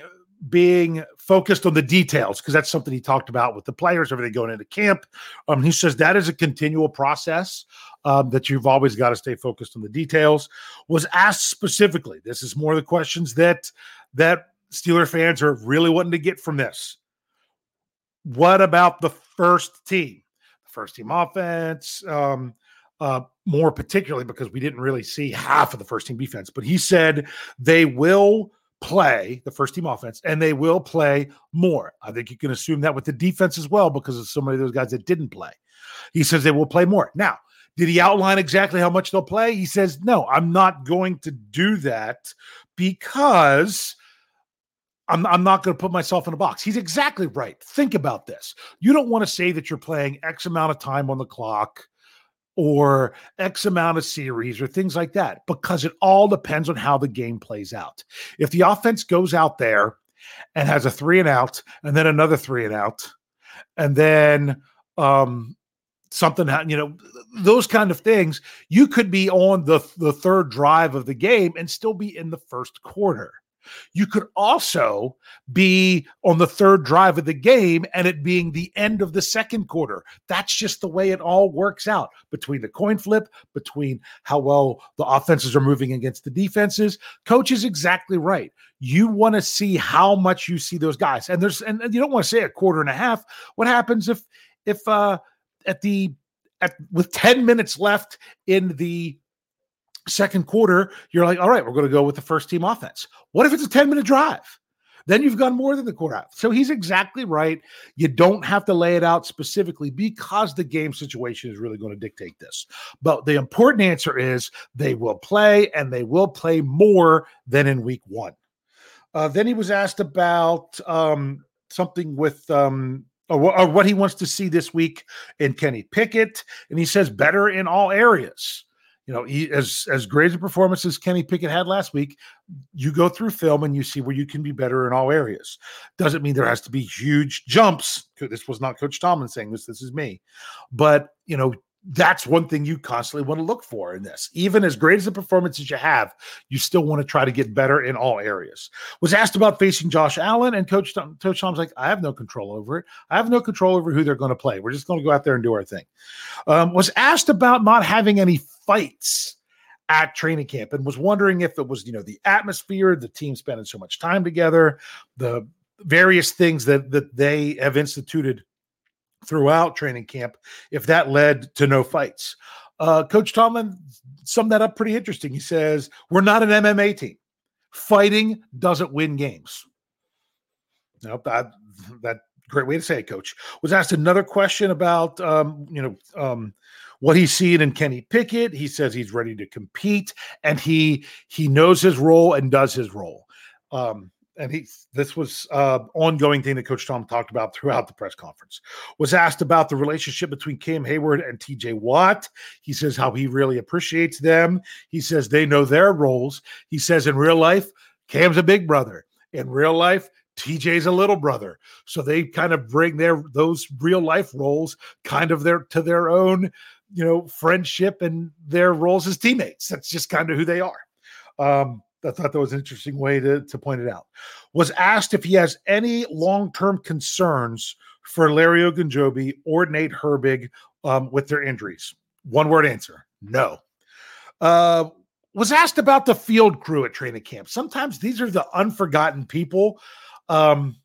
being 0.49 1.05
focused 1.19 1.67
on 1.67 1.75
the 1.75 1.83
details 1.83 2.41
because 2.41 2.55
that's 2.55 2.71
something 2.71 2.95
he 2.95 3.01
talked 3.01 3.29
about 3.29 3.55
with 3.55 3.65
the 3.67 3.73
players 3.73 4.11
everything 4.11 4.33
going 4.33 4.51
into 4.51 4.65
camp. 4.65 5.05
Um, 5.49 5.63
he 5.63 5.71
says 5.71 5.97
that 5.97 6.17
is 6.17 6.29
a 6.29 6.33
continual 6.33 6.89
process 6.89 7.67
um, 8.05 8.31
that 8.31 8.49
you've 8.49 8.67
always 8.67 8.97
got 8.97 9.11
to 9.11 9.17
stay 9.17 9.35
focused 9.35 9.77
on 9.77 9.83
the 9.83 9.89
details. 9.89 10.49
Was 10.89 11.07
asked 11.13 11.51
specifically. 11.51 12.21
This 12.25 12.43
is 12.43 12.57
more 12.57 12.73
of 12.73 12.77
the 12.77 12.83
questions 12.83 13.35
that 13.35 13.71
that 14.15 14.47
Steeler 14.73 15.07
fans 15.07 15.43
are 15.43 15.55
really 15.55 15.91
wanting 15.91 16.13
to 16.13 16.19
get 16.19 16.41
from 16.41 16.57
this 16.57 16.97
what 18.25 18.61
about 18.61 19.01
the 19.01 19.11
first 19.11 19.87
team? 19.87 20.23
The 20.65 20.71
first 20.71 20.97
team 20.97 21.11
offense, 21.11 22.05
um, 22.07 22.55
uh, 23.01 23.23
more 23.47 23.73
particularly 23.73 24.25
because 24.25 24.51
we 24.51 24.61
didn't 24.61 24.81
really 24.81 25.03
see 25.03 25.31
half 25.31 25.73
of 25.73 25.79
the 25.79 25.85
first 25.85 26.07
team 26.07 26.19
defense, 26.19 26.51
but 26.51 26.65
he 26.65 26.77
said 26.77 27.27
they 27.59 27.85
will 27.85 28.53
play 28.81 29.43
the 29.45 29.51
first 29.51 29.75
team 29.75 29.87
offense 29.87 30.21
and 30.25 30.41
they 30.41 30.53
will 30.53 30.81
play 30.81 31.29
more. 31.53 31.93
I 32.03 32.13
think 32.13 32.31
you 32.31 32.39
can 32.39 32.51
assume 32.51 32.81
that 32.81 32.95
with 32.95 33.05
the 33.05 33.13
defense 33.13 33.59
as 33.59 33.69
well 33.69 33.91
because 33.91 34.19
of 34.19 34.27
so 34.27 34.41
many 34.41 34.55
of 34.55 34.61
those 34.61 34.73
guys 34.73 34.91
that 34.91 35.07
didn't 35.07 35.29
play. 35.29 35.53
He 36.13 36.23
says 36.23 36.43
they 36.43 36.51
will 36.51 36.67
play 36.67 36.85
more. 36.85 37.11
Now, 37.15 37.39
did 37.77 37.89
he 37.89 38.01
outline 38.01 38.39
exactly 38.39 38.81
how 38.81 38.91
much 38.91 39.11
they'll 39.11 39.23
play? 39.23 39.55
He 39.55 39.67
says, 39.67 40.01
no, 40.03 40.27
I'm 40.27 40.53
not 40.53 40.85
going 40.85 41.19
to 41.21 41.31
do 41.31 41.77
that 41.79 42.33
because 42.77 43.97
I'm, 45.09 45.27
I'm 45.27 45.45
not 45.45 45.63
going 45.63 45.77
to 45.77 45.81
put 45.81 45.93
myself 45.93 46.27
in 46.29 46.35
a 46.35 46.37
box. 46.37 46.63
He's 46.63 46.77
exactly 46.77 47.27
right. 47.29 47.61
Think 47.63 47.95
about 47.95 48.27
this. 48.27 48.55
You 48.81 48.93
don't 48.93 49.09
want 49.09 49.23
to 49.23 49.31
say 49.31 49.53
that 49.53 49.69
you're 49.69 49.79
playing 49.79 50.19
X 50.23 50.47
amount 50.47 50.71
of 50.71 50.79
time 50.79 51.11
on 51.11 51.19
the 51.19 51.25
clock 51.25 51.87
or 52.57 53.15
X 53.39 53.65
amount 53.65 53.99
of 53.99 54.05
series 54.05 54.61
or 54.61 54.67
things 54.67 54.97
like 54.97 55.13
that 55.13 55.43
because 55.47 55.85
it 55.85 55.93
all 56.01 56.29
depends 56.29 56.69
on 56.69 56.77
how 56.77 56.99
the 56.99 57.09
game 57.09 57.39
plays 57.39 57.73
out. 57.73 58.05
If 58.39 58.51
the 58.51 58.63
offense 58.63 59.05
goes 59.05 59.35
out 59.35 59.59
there 59.59 59.97
and 60.55 60.69
has 60.69 60.87
a 60.87 60.91
three 60.91 61.21
and 61.21 61.29
out 61.29 61.63
and 61.83 61.97
then 61.97 62.07
another 62.07 62.37
three 62.37 62.65
and 62.65 62.75
out 62.75 63.09
and 63.77 63.97
then 63.97 64.61
um, 64.99 65.57
something 66.11 66.49
you 66.69 66.77
know 66.77 66.97
those 67.39 67.67
kind 67.67 67.91
of 67.91 68.01
things 68.01 68.41
you 68.69 68.87
could 68.87 69.11
be 69.11 69.31
on 69.31 69.65
the 69.65 69.79
the 69.97 70.13
third 70.13 70.51
drive 70.51 70.95
of 70.95 71.07
the 71.07 71.15
game 71.15 71.53
and 71.57 71.71
still 71.71 71.95
be 71.95 72.17
in 72.17 72.31
the 72.31 72.37
first 72.37 72.83
quarter 72.83 73.33
you 73.93 74.07
could 74.07 74.27
also 74.37 75.17
be 75.53 76.07
on 76.25 76.39
the 76.39 76.47
third 76.47 76.85
drive 76.85 77.19
of 77.19 77.25
the 77.25 77.35
game 77.35 77.85
and 77.95 78.07
it 78.07 78.23
being 78.23 78.53
the 78.53 78.73
end 78.77 79.03
of 79.03 79.13
the 79.13 79.23
second 79.23 79.69
quarter. 79.69 80.05
That's 80.29 80.55
just 80.55 80.81
the 80.81 80.89
way 80.89 81.11
it 81.11 81.21
all 81.21 81.51
works 81.51 81.87
out 81.87 82.11
between 82.31 82.61
the 82.61 82.69
coin 82.69 82.99
flip, 82.99 83.29
between 83.55 84.01
how 84.23 84.39
well 84.39 84.83
the 84.97 85.05
offenses 85.05 85.55
are 85.57 85.61
moving 85.61 85.93
against 85.93 86.25
the 86.25 86.31
defenses. 86.31 86.99
Coach 87.27 87.51
is 87.51 87.65
exactly 87.65 88.19
right. 88.19 88.53
You 88.79 89.09
want 89.09 89.35
to 89.35 89.43
see 89.43 89.77
how 89.77 90.15
much 90.15 90.49
you 90.49 90.59
see 90.59 90.79
those 90.79 90.97
guys. 90.97 91.29
And 91.29 91.43
there's 91.43 91.63
and 91.63 91.83
you 91.93 92.01
don't 92.01 92.11
want 92.11 92.25
to 92.25 92.29
say 92.29 92.43
a 92.43 92.49
quarter 92.49 92.81
and 92.81 92.91
a 92.91 92.95
half. 92.95 93.25
What 93.57 93.69
happens 93.69 94.09
if 94.09 94.23
if 94.67 94.87
uh 94.89 95.19
at 95.67 95.81
the 95.83 96.15
at 96.61 96.75
with 96.91 97.13
10 97.13 97.45
minutes 97.45 97.79
left 97.79 98.19
in 98.47 98.77
the 98.77 99.19
second 100.09 100.47
quarter, 100.47 100.93
you're 101.11 101.27
like, 101.27 101.39
all 101.39 101.51
right, 101.51 101.65
we're 101.65 101.73
going 101.73 101.87
to 101.87 101.91
go 101.91 102.03
with 102.03 102.17
the 102.17 102.23
first 102.23 102.49
team 102.49 102.65
offense. 102.65 103.07
What 103.33 103.47
if 103.47 103.53
it's 103.53 103.65
a 103.65 103.69
10 103.69 103.89
minute 103.89 104.07
drive? 104.07 104.59
Then 105.07 105.23
you've 105.23 105.37
gone 105.37 105.55
more 105.55 105.77
than 105.77 105.87
the 105.87 105.93
quarter. 105.93 106.23
So 106.31 106.51
he's 106.51 106.71
exactly 106.71 107.25
right. 107.25 107.61
You 107.97 108.09
don't 108.09 108.45
have 108.45 108.65
to 108.67 108.75
lay 108.75 108.97
it 108.97 109.03
out 109.03 109.27
specifically 109.27 109.91
because 109.91 110.55
the 110.55 110.65
game 110.65 110.93
situation 110.93 111.51
is 111.51 111.59
really 111.59 111.79
going 111.79 111.93
to 111.93 111.99
dictate 111.99 112.39
this. 112.39 112.67
But 113.03 113.25
the 113.25 113.35
important 113.35 113.83
answer 113.83 114.19
is 114.19 114.51
they 114.75 114.95
will 114.95 115.17
play 115.17 115.71
and 115.73 115.93
they 115.93 116.05
will 116.05 116.29
play 116.29 116.61
more 116.61 117.27
than 117.47 117.67
in 117.67 117.83
week 117.83 118.03
one. 118.07 118.35
Uh, 119.15 119.29
then 119.29 119.47
he 119.47 119.55
was 119.55 119.71
asked 119.71 120.01
about 120.01 120.79
um, 120.87 121.45
something 121.71 122.15
with 122.15 122.49
um, 122.51 123.05
or, 123.29 123.59
or 123.59 123.69
what 123.69 123.87
he 123.87 123.95
wants 123.95 124.15
to 124.17 124.27
see 124.27 124.49
this 124.49 124.75
week 124.75 125.05
in 125.39 125.55
Kenny 125.55 125.83
Pickett. 125.83 126.45
And 126.69 126.79
he 126.79 126.85
says 126.85 127.11
better 127.11 127.49
in 127.49 127.67
all 127.67 127.91
areas 127.91 128.65
you 129.11 129.17
know, 129.17 129.25
he, 129.25 129.51
as 129.51 129.89
as 129.91 130.07
great 130.07 130.33
a 130.33 130.39
performance 130.39 130.85
as 130.85 130.97
Kenny 130.97 131.25
Pickett 131.25 131.51
had 131.51 131.67
last 131.67 131.93
week, 131.93 132.17
you 132.73 132.93
go 132.93 133.09
through 133.09 133.31
film 133.31 133.65
and 133.65 133.75
you 133.75 133.83
see 133.83 134.01
where 134.01 134.15
you 134.15 134.25
can 134.25 134.41
be 134.41 134.53
better 134.53 134.87
in 134.87 134.93
all 134.93 135.11
areas. 135.11 135.59
Doesn't 135.99 136.23
mean 136.23 136.33
there 136.33 136.47
has 136.47 136.61
to 136.61 136.71
be 136.71 136.83
huge 136.83 137.45
jumps. 137.47 138.07
This 138.21 138.47
was 138.47 138.61
not 138.61 138.79
Coach 138.79 139.01
Tomlin 139.01 139.27
saying 139.27 139.51
this. 139.51 139.67
This 139.67 139.83
is 139.83 139.93
me, 139.93 140.21
but 140.71 141.09
you 141.27 141.37
know, 141.37 141.53
that's 141.85 142.27
one 142.27 142.47
thing 142.47 142.65
you 142.65 142.79
constantly 142.79 143.27
want 143.27 143.39
to 143.39 143.45
look 143.45 143.65
for 143.65 143.95
in 143.95 144.03
this. 144.03 144.29
Even 144.35 144.65
as 144.65 144.77
great 144.77 144.99
as 144.99 145.07
the 145.07 145.13
performances 145.13 145.71
you 145.71 145.77
have, 145.77 146.15
you 146.49 146.59
still 146.59 146.85
want 146.85 147.01
to 147.01 147.07
try 147.07 147.25
to 147.25 147.33
get 147.33 147.55
better 147.55 147.83
in 147.83 147.97
all 147.97 148.21
areas. 148.21 148.71
Was 149.01 149.15
asked 149.15 149.35
about 149.35 149.59
facing 149.59 149.89
Josh 149.89 150.19
Allen, 150.19 150.55
and 150.55 150.69
Coach 150.69 150.95
Tom, 150.95 151.17
Coach 151.23 151.41
Tom's 151.41 151.59
like, 151.59 151.73
I 151.77 151.89
have 151.89 152.03
no 152.03 152.13
control 152.13 152.53
over 152.53 152.79
it. 152.79 152.85
I 153.09 153.17
have 153.17 153.31
no 153.31 153.41
control 153.41 153.77
over 153.77 153.93
who 153.93 154.05
they're 154.05 154.15
going 154.15 154.31
to 154.31 154.37
play. 154.37 154.61
We're 154.61 154.73
just 154.73 154.87
going 154.87 155.01
to 155.01 155.05
go 155.05 155.11
out 155.11 155.25
there 155.25 155.35
and 155.35 155.43
do 155.43 155.55
our 155.55 155.65
thing. 155.65 155.85
Um, 156.47 156.75
was 156.75 156.91
asked 156.97 157.31
about 157.31 157.65
not 157.65 157.85
having 157.85 158.21
any 158.21 158.41
fights 158.67 159.37
at 159.89 160.15
training 160.15 160.47
camp 160.47 160.73
and 160.73 160.85
was 160.85 160.99
wondering 160.99 161.41
if 161.41 161.59
it 161.59 161.67
was, 161.67 161.87
you 161.87 161.93
know, 161.93 162.03
the 162.03 162.21
atmosphere, 162.25 162.95
the 162.95 163.09
team 163.09 163.35
spending 163.35 163.65
so 163.65 163.79
much 163.79 163.99
time 163.99 164.23
together, 164.23 164.79
the 165.17 165.49
various 165.81 166.33
things 166.33 166.67
that 166.67 166.91
that 166.91 167.17
they 167.17 167.55
have 167.55 167.77
instituted 167.77 168.45
throughout 169.27 169.77
training 169.77 170.07
camp, 170.07 170.37
if 170.71 170.87
that 170.87 171.11
led 171.11 171.55
to 171.57 171.67
no 171.67 171.83
fights. 171.83 172.37
Uh, 172.79 173.05
Coach 173.05 173.33
Tomlin 173.33 173.79
summed 174.25 174.53
that 174.53 174.63
up 174.63 174.77
pretty 174.77 174.97
interesting. 174.97 175.33
He 175.33 175.41
says, 175.41 175.91
We're 176.11 176.23
not 176.23 176.43
an 176.43 176.49
MMA 176.49 176.97
team. 176.97 177.19
Fighting 177.71 178.43
doesn't 178.59 178.93
win 178.93 179.17
games. 179.17 179.65
Nope, 181.03 181.25
that, 181.25 181.53
that 182.03 182.19
great 182.49 182.67
way 182.67 182.77
to 182.77 182.83
say 182.83 182.99
it, 182.99 183.07
coach. 183.07 183.35
Was 183.63 183.73
asked 183.73 183.93
another 183.93 184.23
question 184.23 184.71
about 184.71 185.21
um, 185.21 185.67
you 185.71 185.83
know, 185.83 185.97
um, 186.17 186.55
what 187.01 187.17
he's 187.17 187.33
seeing 187.33 187.61
in 187.61 187.73
Kenny 187.73 188.03
Pickett. 188.03 188.53
He 188.53 188.69
says 188.69 188.93
he's 188.93 189.13
ready 189.13 189.35
to 189.37 189.47
compete 189.47 190.13
and 190.43 190.61
he 190.61 191.05
he 191.29 191.49
knows 191.49 191.81
his 191.81 191.99
role 191.99 192.35
and 192.35 192.51
does 192.51 192.75
his 192.75 192.93
role. 192.95 193.27
Um, 193.73 194.11
and 194.37 194.53
he 194.53 194.67
this 194.93 195.17
was 195.17 195.47
uh 195.51 195.81
ongoing 195.95 196.43
thing 196.43 196.57
that 196.57 196.67
coach 196.67 196.87
tom 196.87 197.05
talked 197.05 197.31
about 197.31 197.55
throughout 197.55 197.87
the 197.87 197.95
press 197.95 198.15
conference 198.15 198.61
was 198.99 199.13
asked 199.13 199.43
about 199.43 199.69
the 199.69 199.77
relationship 199.77 200.31
between 200.31 200.57
cam 200.57 200.85
heyward 200.85 201.27
and 201.29 201.39
tj 201.39 201.75
watt 201.75 202.29
he 202.63 202.73
says 202.73 202.97
how 202.97 203.11
he 203.11 203.27
really 203.27 203.59
appreciates 203.59 204.21
them 204.21 204.61
he 204.89 205.01
says 205.01 205.29
they 205.29 205.45
know 205.47 205.65
their 205.65 205.93
roles 205.93 206.43
he 206.69 206.79
says 206.79 207.07
in 207.07 207.17
real 207.17 207.37
life 207.37 207.71
cam's 208.09 208.37
a 208.37 208.43
big 208.43 208.67
brother 208.67 209.05
in 209.33 209.49
real 209.49 209.75
life 209.75 210.09
TJ's 210.41 210.87
a 210.87 210.93
little 210.93 211.17
brother. 211.17 211.59
So 211.85 212.01
they 212.01 212.25
kind 212.25 212.53
of 212.53 212.69
bring 212.69 212.97
their 212.97 213.23
those 213.33 213.67
real 213.79 214.01
life 214.01 214.31
roles 214.35 214.77
kind 215.05 215.31
of 215.31 215.43
their 215.43 215.65
to 215.65 215.83
their 215.83 216.09
own, 216.09 216.51
you 216.95 217.05
know, 217.05 217.27
friendship 217.27 218.01
and 218.01 218.31
their 218.47 218.73
roles 218.73 219.07
as 219.07 219.19
teammates. 219.19 219.69
That's 219.69 219.89
just 219.89 220.09
kind 220.09 220.31
of 220.31 220.39
who 220.39 220.45
they 220.45 220.61
are. 220.61 220.79
Um, 221.39 221.83
I 222.05 222.11
thought 222.11 222.33
that 222.33 222.39
was 222.39 222.53
an 222.53 222.61
interesting 222.61 222.99
way 222.99 223.21
to, 223.21 223.43
to 223.43 223.59
point 223.59 223.81
it 223.81 223.89
out. 223.89 224.07
Was 224.53 224.71
asked 224.73 225.15
if 225.15 225.25
he 225.25 225.35
has 225.35 225.59
any 225.67 226.07
long 226.11 226.53
term 226.53 226.79
concerns 226.79 227.77
for 228.03 228.33
Larry 228.33 228.63
Ogunjobi 228.63 229.35
or 229.45 229.67
Nate 229.67 229.93
Herbig 229.93 230.51
um, 230.85 231.11
with 231.11 231.29
their 231.29 231.43
injuries. 231.43 231.95
One 232.25 232.49
word 232.49 232.67
answer 232.67 233.07
no. 233.23 233.59
Uh, 234.41 234.91
was 235.35 235.53
asked 235.53 235.79
about 235.79 236.07
the 236.07 236.15
field 236.15 236.61
crew 236.61 236.85
at 236.85 236.95
training 236.95 237.23
camp. 237.23 237.49
Sometimes 237.49 237.99
these 237.99 238.21
are 238.21 238.31
the 238.31 238.47
unforgotten 238.55 239.27
people. 239.27 239.81
Um, 240.29 240.77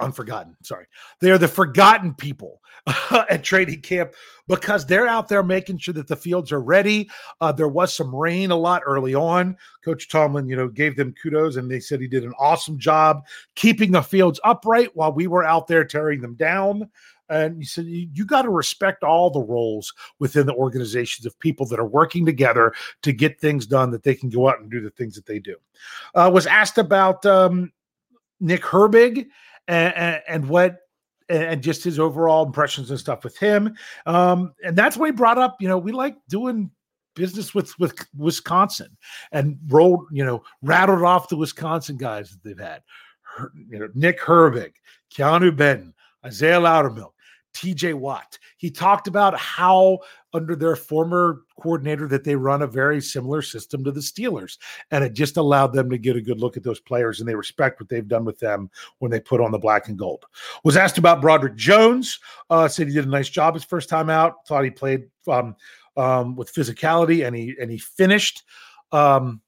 unforgotten. 0.00 0.56
Sorry, 0.62 0.86
they 1.20 1.30
are 1.30 1.38
the 1.38 1.48
forgotten 1.48 2.14
people 2.14 2.60
at 3.30 3.42
training 3.42 3.80
camp 3.80 4.12
because 4.46 4.84
they're 4.84 5.06
out 5.06 5.28
there 5.28 5.42
making 5.42 5.78
sure 5.78 5.94
that 5.94 6.06
the 6.06 6.16
fields 6.16 6.52
are 6.52 6.60
ready. 6.60 7.08
Uh, 7.40 7.50
there 7.50 7.68
was 7.68 7.94
some 7.94 8.14
rain 8.14 8.50
a 8.50 8.56
lot 8.56 8.82
early 8.84 9.14
on. 9.14 9.56
Coach 9.84 10.08
Tomlin, 10.08 10.48
you 10.48 10.56
know, 10.56 10.68
gave 10.68 10.96
them 10.96 11.14
kudos 11.22 11.56
and 11.56 11.70
they 11.70 11.80
said 11.80 12.00
he 12.00 12.08
did 12.08 12.24
an 12.24 12.34
awesome 12.38 12.78
job 12.78 13.24
keeping 13.54 13.92
the 13.92 14.02
fields 14.02 14.38
upright 14.44 14.94
while 14.94 15.12
we 15.12 15.26
were 15.26 15.44
out 15.44 15.66
there 15.66 15.84
tearing 15.84 16.20
them 16.20 16.34
down. 16.34 16.90
And 17.30 17.56
he 17.56 17.64
said, 17.64 17.86
you, 17.86 18.06
you 18.12 18.26
got 18.26 18.42
to 18.42 18.50
respect 18.50 19.02
all 19.02 19.30
the 19.30 19.40
roles 19.40 19.94
within 20.18 20.44
the 20.44 20.54
organizations 20.54 21.24
of 21.24 21.38
people 21.38 21.64
that 21.66 21.80
are 21.80 21.86
working 21.86 22.26
together 22.26 22.74
to 23.02 23.12
get 23.14 23.40
things 23.40 23.66
done 23.66 23.90
that 23.92 24.02
they 24.02 24.14
can 24.14 24.28
go 24.28 24.50
out 24.50 24.60
and 24.60 24.70
do 24.70 24.82
the 24.82 24.90
things 24.90 25.14
that 25.14 25.24
they 25.24 25.38
do. 25.38 25.56
Uh, 26.14 26.30
was 26.32 26.46
asked 26.46 26.76
about 26.76 27.24
um, 27.24 27.72
Nick 28.40 28.60
Herbig 28.60 29.26
and, 29.66 29.94
and, 29.94 30.22
and 30.28 30.48
what 30.50 30.80
and 31.28 31.62
just 31.62 31.84
his 31.84 31.98
overall 31.98 32.44
impressions 32.44 32.90
and 32.90 33.00
stuff 33.00 33.24
with 33.24 33.36
him. 33.38 33.74
Um, 34.06 34.54
and 34.64 34.76
that's 34.76 34.96
when 34.96 35.08
he 35.08 35.16
brought 35.16 35.38
up, 35.38 35.56
you 35.60 35.68
know, 35.68 35.78
we 35.78 35.92
like 35.92 36.16
doing 36.28 36.70
business 37.14 37.54
with 37.54 37.78
with 37.78 37.94
Wisconsin 38.16 38.96
and 39.32 39.58
rolled, 39.68 40.06
you 40.10 40.24
know, 40.24 40.42
rattled 40.62 41.02
off 41.02 41.28
the 41.28 41.36
Wisconsin 41.36 41.96
guys 41.96 42.30
that 42.30 42.42
they've 42.42 42.58
had. 42.58 42.82
You 43.68 43.80
know, 43.80 43.88
Nick 43.94 44.20
Herbig, 44.20 44.74
Keeanu 45.12 45.56
Benton, 45.56 45.94
Isaiah 46.24 46.60
Loudermilk, 46.60 47.12
TJ 47.54 47.94
Watt. 47.94 48.38
He 48.58 48.70
talked 48.70 49.08
about 49.08 49.36
how 49.38 50.00
under 50.34 50.56
their 50.56 50.76
former 50.76 51.42
coordinator 51.60 52.08
that 52.08 52.24
they 52.24 52.34
run 52.34 52.62
a 52.62 52.66
very 52.66 53.00
similar 53.00 53.40
system 53.40 53.84
to 53.84 53.92
the 53.92 54.00
Steelers. 54.00 54.58
And 54.90 55.04
it 55.04 55.14
just 55.14 55.36
allowed 55.36 55.72
them 55.72 55.88
to 55.90 55.96
get 55.96 56.16
a 56.16 56.20
good 56.20 56.40
look 56.40 56.56
at 56.56 56.64
those 56.64 56.80
players 56.80 57.20
and 57.20 57.28
they 57.28 57.36
respect 57.36 57.80
what 57.80 57.88
they've 57.88 58.06
done 58.06 58.24
with 58.24 58.38
them 58.40 58.68
when 58.98 59.10
they 59.10 59.20
put 59.20 59.40
on 59.40 59.52
the 59.52 59.58
black 59.58 59.88
and 59.88 59.96
gold. 59.96 60.26
Was 60.64 60.76
asked 60.76 60.98
about 60.98 61.20
Broderick 61.20 61.54
Jones, 61.54 62.18
uh, 62.50 62.68
said 62.68 62.88
he 62.88 62.94
did 62.94 63.06
a 63.06 63.10
nice 63.10 63.28
job 63.28 63.54
his 63.54 63.64
first 63.64 63.88
time 63.88 64.10
out, 64.10 64.46
thought 64.46 64.64
he 64.64 64.70
played 64.70 65.04
um, 65.28 65.54
um, 65.96 66.36
with 66.36 66.52
physicality 66.52 67.26
and 67.26 67.36
he 67.36 67.54
and 67.60 67.70
he 67.70 67.78
finished. 67.78 68.42
Um, 68.92 69.40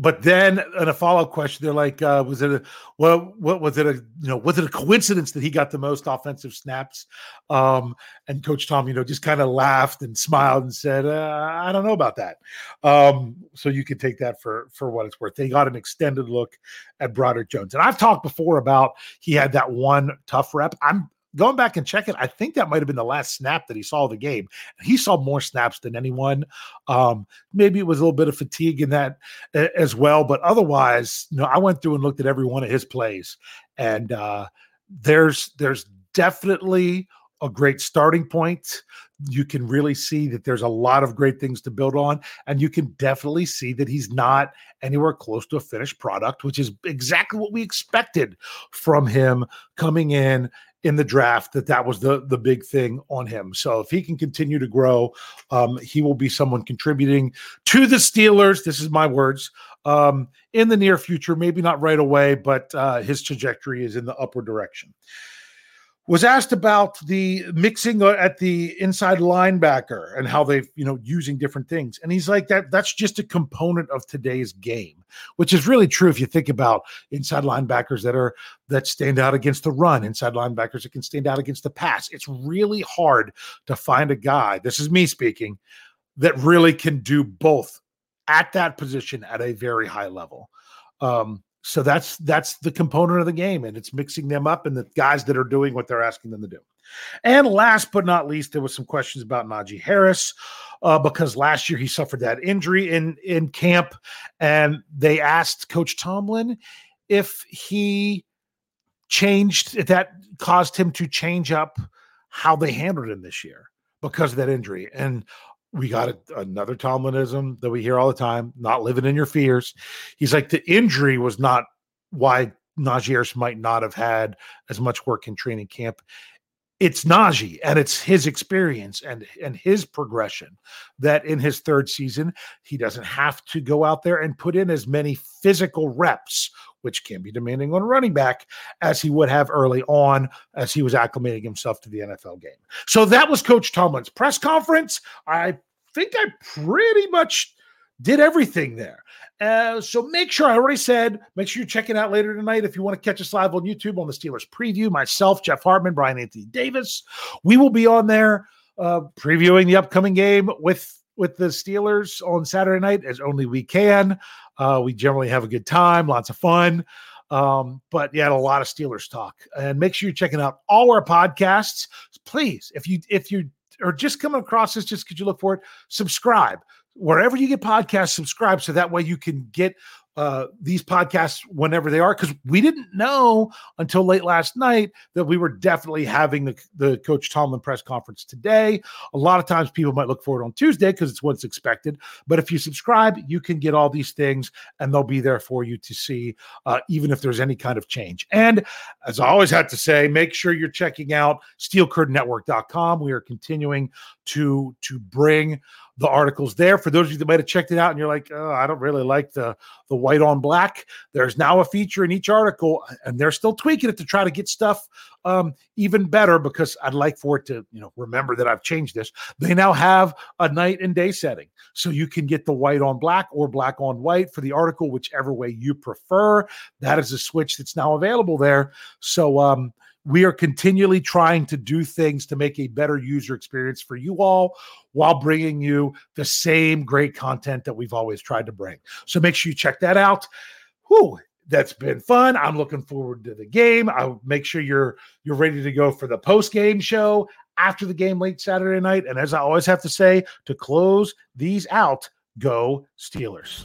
but 0.00 0.22
then 0.22 0.62
in 0.80 0.88
a 0.88 0.94
follow-up 0.94 1.32
question, 1.32 1.64
they're 1.64 1.74
like, 1.74 2.00
uh, 2.02 2.22
was 2.24 2.40
it 2.40 2.52
a 2.52 2.62
well, 2.98 3.34
what 3.36 3.60
was 3.60 3.76
it 3.78 3.86
a 3.86 3.94
you 3.94 4.28
know, 4.28 4.36
was 4.36 4.56
it 4.56 4.64
a 4.64 4.68
coincidence 4.68 5.32
that 5.32 5.42
he 5.42 5.50
got 5.50 5.72
the 5.72 5.78
most 5.78 6.04
offensive 6.06 6.54
snaps? 6.54 7.06
Um, 7.50 7.96
and 8.28 8.44
Coach 8.44 8.68
Tom, 8.68 8.86
you 8.86 8.94
know, 8.94 9.02
just 9.02 9.22
kind 9.22 9.40
of 9.40 9.48
laughed 9.48 10.02
and 10.02 10.16
smiled 10.16 10.62
and 10.62 10.74
said, 10.74 11.04
uh, 11.04 11.50
I 11.52 11.72
don't 11.72 11.84
know 11.84 11.94
about 11.94 12.14
that. 12.14 12.36
Um, 12.84 13.34
so 13.54 13.70
you 13.70 13.84
can 13.84 13.98
take 13.98 14.18
that 14.18 14.40
for 14.40 14.68
for 14.72 14.88
what 14.92 15.04
it's 15.06 15.18
worth. 15.20 15.34
They 15.34 15.48
got 15.48 15.66
an 15.66 15.74
extended 15.74 16.28
look 16.28 16.56
at 17.00 17.12
Broderick 17.12 17.48
Jones. 17.48 17.74
And 17.74 17.82
I've 17.82 17.98
talked 17.98 18.22
before 18.22 18.58
about 18.58 18.92
he 19.18 19.32
had 19.32 19.52
that 19.52 19.68
one 19.68 20.16
tough 20.28 20.54
rep. 20.54 20.76
I'm 20.80 21.10
going 21.36 21.56
back 21.56 21.76
and 21.76 21.86
checking, 21.86 22.14
I 22.16 22.26
think 22.26 22.54
that 22.54 22.68
might 22.68 22.78
have 22.78 22.86
been 22.86 22.96
the 22.96 23.04
last 23.04 23.36
snap 23.36 23.66
that 23.66 23.76
he 23.76 23.82
saw 23.82 24.08
the 24.08 24.16
game. 24.16 24.48
He 24.80 24.96
saw 24.96 25.16
more 25.16 25.40
snaps 25.40 25.80
than 25.80 25.96
anyone. 25.96 26.44
Um, 26.86 27.26
maybe 27.52 27.78
it 27.78 27.86
was 27.86 27.98
a 27.98 28.02
little 28.02 28.16
bit 28.16 28.28
of 28.28 28.36
fatigue 28.36 28.80
in 28.80 28.90
that 28.90 29.18
as 29.54 29.94
well, 29.94 30.24
but 30.24 30.40
otherwise, 30.40 31.26
you 31.30 31.38
know, 31.38 31.44
I 31.44 31.58
went 31.58 31.82
through 31.82 31.94
and 31.94 32.02
looked 32.02 32.20
at 32.20 32.26
every 32.26 32.46
one 32.46 32.64
of 32.64 32.70
his 32.70 32.84
plays, 32.84 33.36
and 33.76 34.12
uh, 34.12 34.46
there's 34.88 35.50
there's 35.58 35.84
definitely 36.14 37.08
a 37.42 37.48
great 37.48 37.80
starting 37.80 38.26
point. 38.26 38.82
You 39.28 39.44
can 39.44 39.66
really 39.66 39.94
see 39.94 40.28
that 40.28 40.44
there's 40.44 40.62
a 40.62 40.68
lot 40.68 41.02
of 41.02 41.14
great 41.14 41.40
things 41.40 41.60
to 41.62 41.70
build 41.70 41.94
on. 41.94 42.20
And 42.46 42.60
you 42.60 42.68
can 42.68 42.86
definitely 42.98 43.46
see 43.46 43.72
that 43.74 43.88
he's 43.88 44.10
not 44.10 44.52
anywhere 44.82 45.12
close 45.12 45.46
to 45.48 45.56
a 45.56 45.60
finished 45.60 45.98
product, 45.98 46.44
which 46.44 46.58
is 46.58 46.72
exactly 46.84 47.38
what 47.38 47.52
we 47.52 47.62
expected 47.62 48.36
from 48.70 49.06
him 49.06 49.44
coming 49.76 50.12
in 50.12 50.50
in 50.84 50.96
the 50.96 51.04
draft 51.04 51.52
that 51.52 51.66
that 51.66 51.84
was 51.84 52.00
the 52.00 52.24
the 52.26 52.38
big 52.38 52.64
thing 52.64 53.00
on 53.08 53.26
him. 53.26 53.52
So 53.54 53.80
if 53.80 53.90
he 53.90 54.02
can 54.02 54.16
continue 54.16 54.58
to 54.58 54.66
grow, 54.66 55.12
um, 55.50 55.78
he 55.78 56.02
will 56.02 56.14
be 56.14 56.28
someone 56.28 56.62
contributing 56.62 57.32
to 57.66 57.86
the 57.86 57.96
Steelers. 57.96 58.64
This 58.64 58.80
is 58.80 58.90
my 58.90 59.06
words. 59.06 59.50
Um, 59.84 60.28
in 60.52 60.68
the 60.68 60.76
near 60.76 60.98
future, 60.98 61.34
maybe 61.34 61.62
not 61.62 61.80
right 61.80 61.98
away, 61.98 62.34
but 62.34 62.74
uh, 62.74 63.00
his 63.00 63.22
trajectory 63.22 63.84
is 63.84 63.96
in 63.96 64.04
the 64.04 64.16
upward 64.16 64.46
direction 64.46 64.92
was 66.08 66.24
asked 66.24 66.52
about 66.52 66.98
the 67.06 67.44
mixing 67.52 68.02
at 68.02 68.38
the 68.38 68.74
inside 68.80 69.18
linebacker 69.18 70.18
and 70.18 70.26
how 70.26 70.42
they've 70.42 70.68
you 70.74 70.84
know 70.84 70.98
using 71.02 71.38
different 71.38 71.68
things. 71.68 72.00
And 72.02 72.10
he's 72.10 72.28
like 72.28 72.48
that 72.48 72.72
that's 72.72 72.92
just 72.92 73.20
a 73.20 73.22
component 73.22 73.88
of 73.90 74.04
today's 74.06 74.52
game 74.52 75.04
which 75.36 75.52
is 75.52 75.66
really 75.66 75.88
true 75.88 76.10
if 76.10 76.20
you 76.20 76.26
think 76.26 76.48
about 76.48 76.82
inside 77.10 77.44
linebackers 77.44 78.02
that 78.02 78.14
are 78.14 78.34
that 78.68 78.86
stand 78.86 79.18
out 79.18 79.34
against 79.34 79.64
the 79.64 79.70
run 79.70 80.04
inside 80.04 80.34
linebackers 80.34 80.82
that 80.82 80.92
can 80.92 81.02
stand 81.02 81.26
out 81.26 81.38
against 81.38 81.62
the 81.62 81.70
pass. 81.70 82.08
It's 82.10 82.28
really 82.28 82.82
hard 82.82 83.32
to 83.66 83.76
find 83.76 84.10
a 84.10 84.16
guy 84.16 84.58
this 84.58 84.80
is 84.80 84.90
me 84.90 85.06
speaking 85.06 85.58
that 86.16 86.36
really 86.38 86.72
can 86.72 87.00
do 87.00 87.22
both 87.22 87.80
at 88.26 88.52
that 88.52 88.76
position 88.76 89.24
at 89.24 89.40
a 89.40 89.52
very 89.52 89.86
high 89.86 90.08
level. 90.08 90.50
Um, 91.00 91.42
so 91.62 91.82
that's 91.82 92.16
that's 92.18 92.58
the 92.58 92.70
component 92.70 93.20
of 93.20 93.26
the 93.26 93.32
game, 93.32 93.64
and 93.64 93.76
it's 93.76 93.92
mixing 93.92 94.28
them 94.28 94.46
up 94.46 94.66
and 94.66 94.76
the 94.76 94.86
guys 94.96 95.24
that 95.24 95.36
are 95.36 95.44
doing 95.44 95.74
what 95.74 95.86
they're 95.86 96.02
asking 96.02 96.30
them 96.30 96.42
to 96.42 96.48
do. 96.48 96.58
And 97.24 97.46
last 97.46 97.92
but 97.92 98.06
not 98.06 98.28
least, 98.28 98.52
there 98.52 98.62
was 98.62 98.74
some 98.74 98.84
questions 98.84 99.22
about 99.22 99.46
Najee 99.46 99.80
Harris 99.80 100.34
uh, 100.82 100.98
because 100.98 101.36
last 101.36 101.68
year 101.68 101.78
he 101.78 101.86
suffered 101.86 102.20
that 102.20 102.42
injury 102.42 102.90
in 102.90 103.16
in 103.24 103.48
camp, 103.48 103.94
and 104.40 104.82
they 104.96 105.20
asked 105.20 105.68
Coach 105.68 105.96
Tomlin 105.96 106.56
if 107.08 107.44
he 107.48 108.24
changed 109.08 109.76
if 109.76 109.86
that 109.86 110.12
caused 110.38 110.76
him 110.76 110.92
to 110.92 111.06
change 111.06 111.50
up 111.50 111.78
how 112.28 112.54
they 112.54 112.70
handled 112.70 113.08
him 113.08 113.22
this 113.22 113.42
year 113.42 113.70
because 114.00 114.32
of 114.32 114.36
that 114.36 114.48
injury. 114.48 114.88
And 114.94 115.24
we 115.72 115.88
got 115.88 116.08
a, 116.08 116.18
another 116.36 116.74
Tomlinism 116.74 117.60
that 117.60 117.70
we 117.70 117.82
hear 117.82 117.98
all 117.98 118.08
the 118.08 118.14
time, 118.14 118.52
not 118.58 118.82
living 118.82 119.04
in 119.04 119.14
your 119.14 119.26
fears. 119.26 119.74
He's 120.16 120.32
like, 120.32 120.48
the 120.48 120.68
injury 120.70 121.18
was 121.18 121.38
not 121.38 121.64
why 122.10 122.52
Najee 122.78 123.36
might 123.36 123.58
not 123.58 123.82
have 123.82 123.94
had 123.94 124.36
as 124.70 124.80
much 124.80 125.06
work 125.06 125.28
in 125.28 125.34
training 125.34 125.66
camp. 125.66 126.00
It's 126.80 127.04
Najee 127.04 127.58
and 127.64 127.78
it's 127.78 128.00
his 128.00 128.26
experience 128.26 129.02
and 129.02 129.26
and 129.42 129.56
his 129.56 129.84
progression 129.84 130.56
that 130.98 131.24
in 131.24 131.38
his 131.38 131.60
third 131.60 131.88
season 131.88 132.32
he 132.62 132.76
doesn't 132.76 133.04
have 133.04 133.44
to 133.46 133.60
go 133.60 133.84
out 133.84 134.02
there 134.02 134.18
and 134.18 134.38
put 134.38 134.54
in 134.54 134.70
as 134.70 134.86
many 134.86 135.16
physical 135.42 135.88
reps 135.88 136.50
which 136.82 137.04
can 137.04 137.22
be 137.22 137.32
demanding 137.32 137.74
on 137.74 137.82
a 137.82 137.84
running 137.84 138.12
back 138.12 138.46
as 138.80 139.02
he 139.02 139.10
would 139.10 139.28
have 139.28 139.50
early 139.50 139.82
on 139.88 140.28
as 140.54 140.72
he 140.72 140.82
was 140.82 140.94
acclimating 140.94 141.42
himself 141.42 141.80
to 141.80 141.88
the 141.88 141.98
NFL 141.98 142.40
game. 142.40 142.52
So 142.86 143.04
that 143.06 143.28
was 143.28 143.42
coach 143.42 143.72
Tomlin's 143.72 144.08
press 144.08 144.38
conference. 144.38 145.00
I 145.26 145.58
think 145.94 146.12
I 146.16 146.26
pretty 146.54 147.08
much 147.08 147.54
did 148.00 148.20
everything 148.20 148.76
there. 148.76 149.02
Uh, 149.40 149.80
so 149.80 150.02
make 150.08 150.32
sure 150.32 150.48
I 150.48 150.54
already 150.54 150.76
said, 150.76 151.20
make 151.36 151.48
sure 151.48 151.60
you're 151.60 151.66
checking 151.66 151.96
out 151.96 152.10
later 152.10 152.34
tonight 152.34 152.64
if 152.64 152.74
you 152.74 152.82
want 152.82 153.00
to 153.00 153.08
catch 153.08 153.20
us 153.20 153.32
live 153.32 153.54
on 153.54 153.62
YouTube 153.62 153.98
on 153.98 154.06
the 154.06 154.12
Steelers 154.12 154.48
preview. 154.48 154.90
Myself, 154.90 155.42
Jeff 155.42 155.62
Hartman, 155.62 155.94
Brian 155.94 156.18
Anthony 156.18 156.46
Davis. 156.46 157.04
We 157.44 157.56
will 157.56 157.70
be 157.70 157.86
on 157.86 158.06
there 158.06 158.48
uh, 158.78 159.02
previewing 159.16 159.66
the 159.66 159.76
upcoming 159.76 160.14
game 160.14 160.50
with 160.60 160.94
with 161.16 161.36
the 161.36 161.46
Steelers 161.46 162.22
on 162.22 162.44
Saturday 162.44 162.80
night 162.80 163.04
as 163.04 163.20
only 163.20 163.46
we 163.46 163.62
can. 163.62 164.18
Uh, 164.56 164.80
we 164.84 164.92
generally 164.92 165.28
have 165.28 165.44
a 165.44 165.48
good 165.48 165.66
time, 165.66 166.06
lots 166.06 166.30
of 166.30 166.36
fun. 166.36 166.84
Um, 167.30 167.82
but 167.90 168.14
yeah, 168.14 168.28
a 168.28 168.34
lot 168.34 168.62
of 168.62 168.68
Steelers 168.68 169.10
talk. 169.10 169.36
And 169.58 169.78
make 169.78 169.94
sure 169.94 170.08
you're 170.08 170.14
checking 170.14 170.40
out 170.40 170.60
all 170.68 170.90
our 170.92 171.04
podcasts. 171.04 171.88
Please, 172.24 172.72
if 172.74 172.86
you 172.86 173.00
if 173.08 173.30
you 173.30 173.50
are 173.82 173.92
just 173.92 174.20
coming 174.20 174.40
across 174.40 174.74
this 174.74 174.84
just 174.84 175.06
because 175.06 175.20
you 175.20 175.26
look 175.26 175.40
for 175.40 175.54
it, 175.54 175.60
subscribe 175.88 176.60
wherever 176.98 177.36
you 177.36 177.48
get 177.48 177.60
podcasts, 177.60 178.10
subscribe 178.10 178.60
so 178.60 178.72
that 178.72 178.90
way 178.90 179.02
you 179.02 179.16
can 179.16 179.48
get 179.52 179.74
uh, 180.18 180.48
these 180.60 180.82
podcasts 180.82 181.42
whenever 181.46 181.92
they 181.92 182.00
are. 182.00 182.12
Because 182.12 182.34
we 182.44 182.60
didn't 182.60 182.88
know 182.92 183.52
until 183.78 184.04
late 184.04 184.24
last 184.24 184.56
night 184.56 184.90
that 185.14 185.24
we 185.24 185.36
were 185.36 185.48
definitely 185.48 186.04
having 186.04 186.44
the, 186.44 186.60
the 186.76 186.98
Coach 186.98 187.30
Tomlin 187.30 187.60
press 187.60 187.82
conference 187.82 188.24
today. 188.24 188.82
A 189.14 189.18
lot 189.18 189.38
of 189.38 189.46
times 189.46 189.70
people 189.70 189.92
might 189.92 190.08
look 190.08 190.24
for 190.24 190.42
it 190.42 190.44
on 190.44 190.52
Tuesday 190.54 190.90
because 190.90 191.12
it's 191.12 191.22
what's 191.22 191.44
expected. 191.44 191.98
But 192.26 192.40
if 192.40 192.50
you 192.50 192.58
subscribe, 192.58 193.16
you 193.28 193.40
can 193.40 193.60
get 193.60 193.74
all 193.74 193.88
these 193.88 194.10
things 194.10 194.50
and 194.80 194.92
they'll 194.92 195.04
be 195.04 195.20
there 195.20 195.38
for 195.38 195.62
you 195.62 195.78
to 195.78 195.94
see, 195.94 196.34
uh, 196.66 196.80
even 196.88 197.12
if 197.12 197.20
there's 197.20 197.38
any 197.38 197.54
kind 197.54 197.78
of 197.78 197.86
change. 197.86 198.26
And 198.32 198.64
as 199.06 199.20
I 199.20 199.28
always 199.28 199.50
have 199.50 199.68
to 199.68 199.76
say, 199.76 200.08
make 200.08 200.34
sure 200.34 200.52
you're 200.52 200.68
checking 200.68 201.12
out 201.12 201.38
steelcurtainnetwork.com. 201.60 202.98
We 202.98 203.12
are 203.12 203.20
continuing 203.20 203.88
to, 204.28 204.74
to 204.82 204.98
bring 204.98 205.60
the 205.98 206.08
articles 206.08 206.54
there. 206.54 206.78
For 206.78 206.90
those 206.90 207.06
of 207.06 207.12
you 207.12 207.18
that 207.18 207.26
might 207.26 207.40
have 207.40 207.46
checked 207.46 207.72
it 207.72 207.78
out 207.78 207.90
and 207.90 207.98
you're 207.98 208.08
like, 208.08 208.30
oh, 208.32 208.52
I 208.52 208.66
don't 208.66 208.78
really 208.78 209.02
like 209.02 209.32
the 209.32 209.56
the 209.88 209.96
white 209.96 210.22
on 210.22 210.40
black. 210.40 210.86
There's 211.12 211.36
now 211.36 211.58
a 211.58 211.64
feature 211.64 212.04
in 212.04 212.12
each 212.12 212.28
article, 212.28 212.84
and 213.04 213.18
they're 213.18 213.32
still 213.32 213.54
tweaking 213.54 213.90
it 213.90 213.96
to 213.98 214.04
try 214.04 214.22
to 214.22 214.30
get 214.30 214.48
stuff 214.48 214.86
um, 215.24 215.54
even 215.76 216.04
better 216.04 216.38
because 216.38 216.76
I'd 216.82 216.94
like 216.94 217.18
for 217.18 217.38
it 217.38 217.46
to, 217.46 217.66
you 217.72 217.80
know, 217.80 217.92
remember 217.96 218.36
that 218.36 218.46
I've 218.46 218.62
changed 218.62 218.94
this. 218.94 219.10
They 219.40 219.54
now 219.54 219.72
have 219.72 220.14
a 220.38 220.50
night 220.50 220.78
and 220.80 220.94
day 220.94 221.10
setting. 221.10 221.48
So 221.74 221.90
you 221.90 222.06
can 222.06 222.26
get 222.26 222.46
the 222.46 222.52
white 222.52 222.80
on 222.80 222.98
black 222.98 223.28
or 223.32 223.48
black 223.48 223.80
on 223.80 224.00
white 224.00 224.32
for 224.32 224.40
the 224.40 224.52
article, 224.52 224.90
whichever 224.90 225.32
way 225.32 225.48
you 225.48 225.74
prefer. 225.74 226.46
That 226.80 226.98
is 226.98 227.12
a 227.12 227.18
switch 227.18 227.56
that's 227.56 227.76
now 227.76 227.94
available 227.94 228.38
there. 228.38 228.72
So 229.00 229.40
um 229.40 229.72
we 230.04 230.24
are 230.24 230.32
continually 230.32 231.00
trying 231.00 231.44
to 231.46 231.56
do 231.56 231.84
things 231.84 232.26
to 232.26 232.36
make 232.36 232.58
a 232.58 232.68
better 232.68 232.98
user 232.98 233.34
experience 233.34 233.82
for 233.82 233.96
you 233.96 234.16
all 234.16 234.56
while 234.92 235.18
bringing 235.20 235.60
you 235.60 235.92
the 236.14 236.24
same 236.24 236.84
great 236.84 237.14
content 237.14 237.64
that 237.64 237.74
we've 237.74 237.92
always 237.92 238.22
tried 238.22 238.46
to 238.46 238.52
bring. 238.52 238.78
So 239.06 239.20
make 239.20 239.34
sure 239.34 239.50
you 239.50 239.56
check 239.56 239.80
that 239.80 239.96
out. 239.96 240.26
Whew, 240.88 241.18
that's 241.48 241.72
been 241.72 242.00
fun. 242.00 242.36
I'm 242.36 242.56
looking 242.56 242.82
forward 242.82 243.24
to 243.24 243.34
the 243.34 243.46
game. 243.46 243.88
I'll 243.88 244.20
make 244.24 244.44
sure 244.44 244.60
you're 244.60 244.96
you're 245.24 245.36
ready 245.36 245.62
to 245.62 245.72
go 245.72 245.90
for 245.90 246.06
the 246.06 246.18
post 246.18 246.52
game 246.52 246.80
show 246.80 247.28
after 247.56 247.86
the 247.86 247.94
game 247.94 248.18
late 248.18 248.40
Saturday 248.40 248.80
night. 248.80 249.06
And 249.06 249.18
as 249.18 249.34
I 249.34 249.40
always 249.40 249.66
have 249.66 249.82
to 249.82 249.88
say, 249.88 250.24
to 250.44 250.54
close 250.54 251.14
these 251.34 251.66
out, 251.70 252.08
go 252.38 252.86
Steelers. 252.98 253.64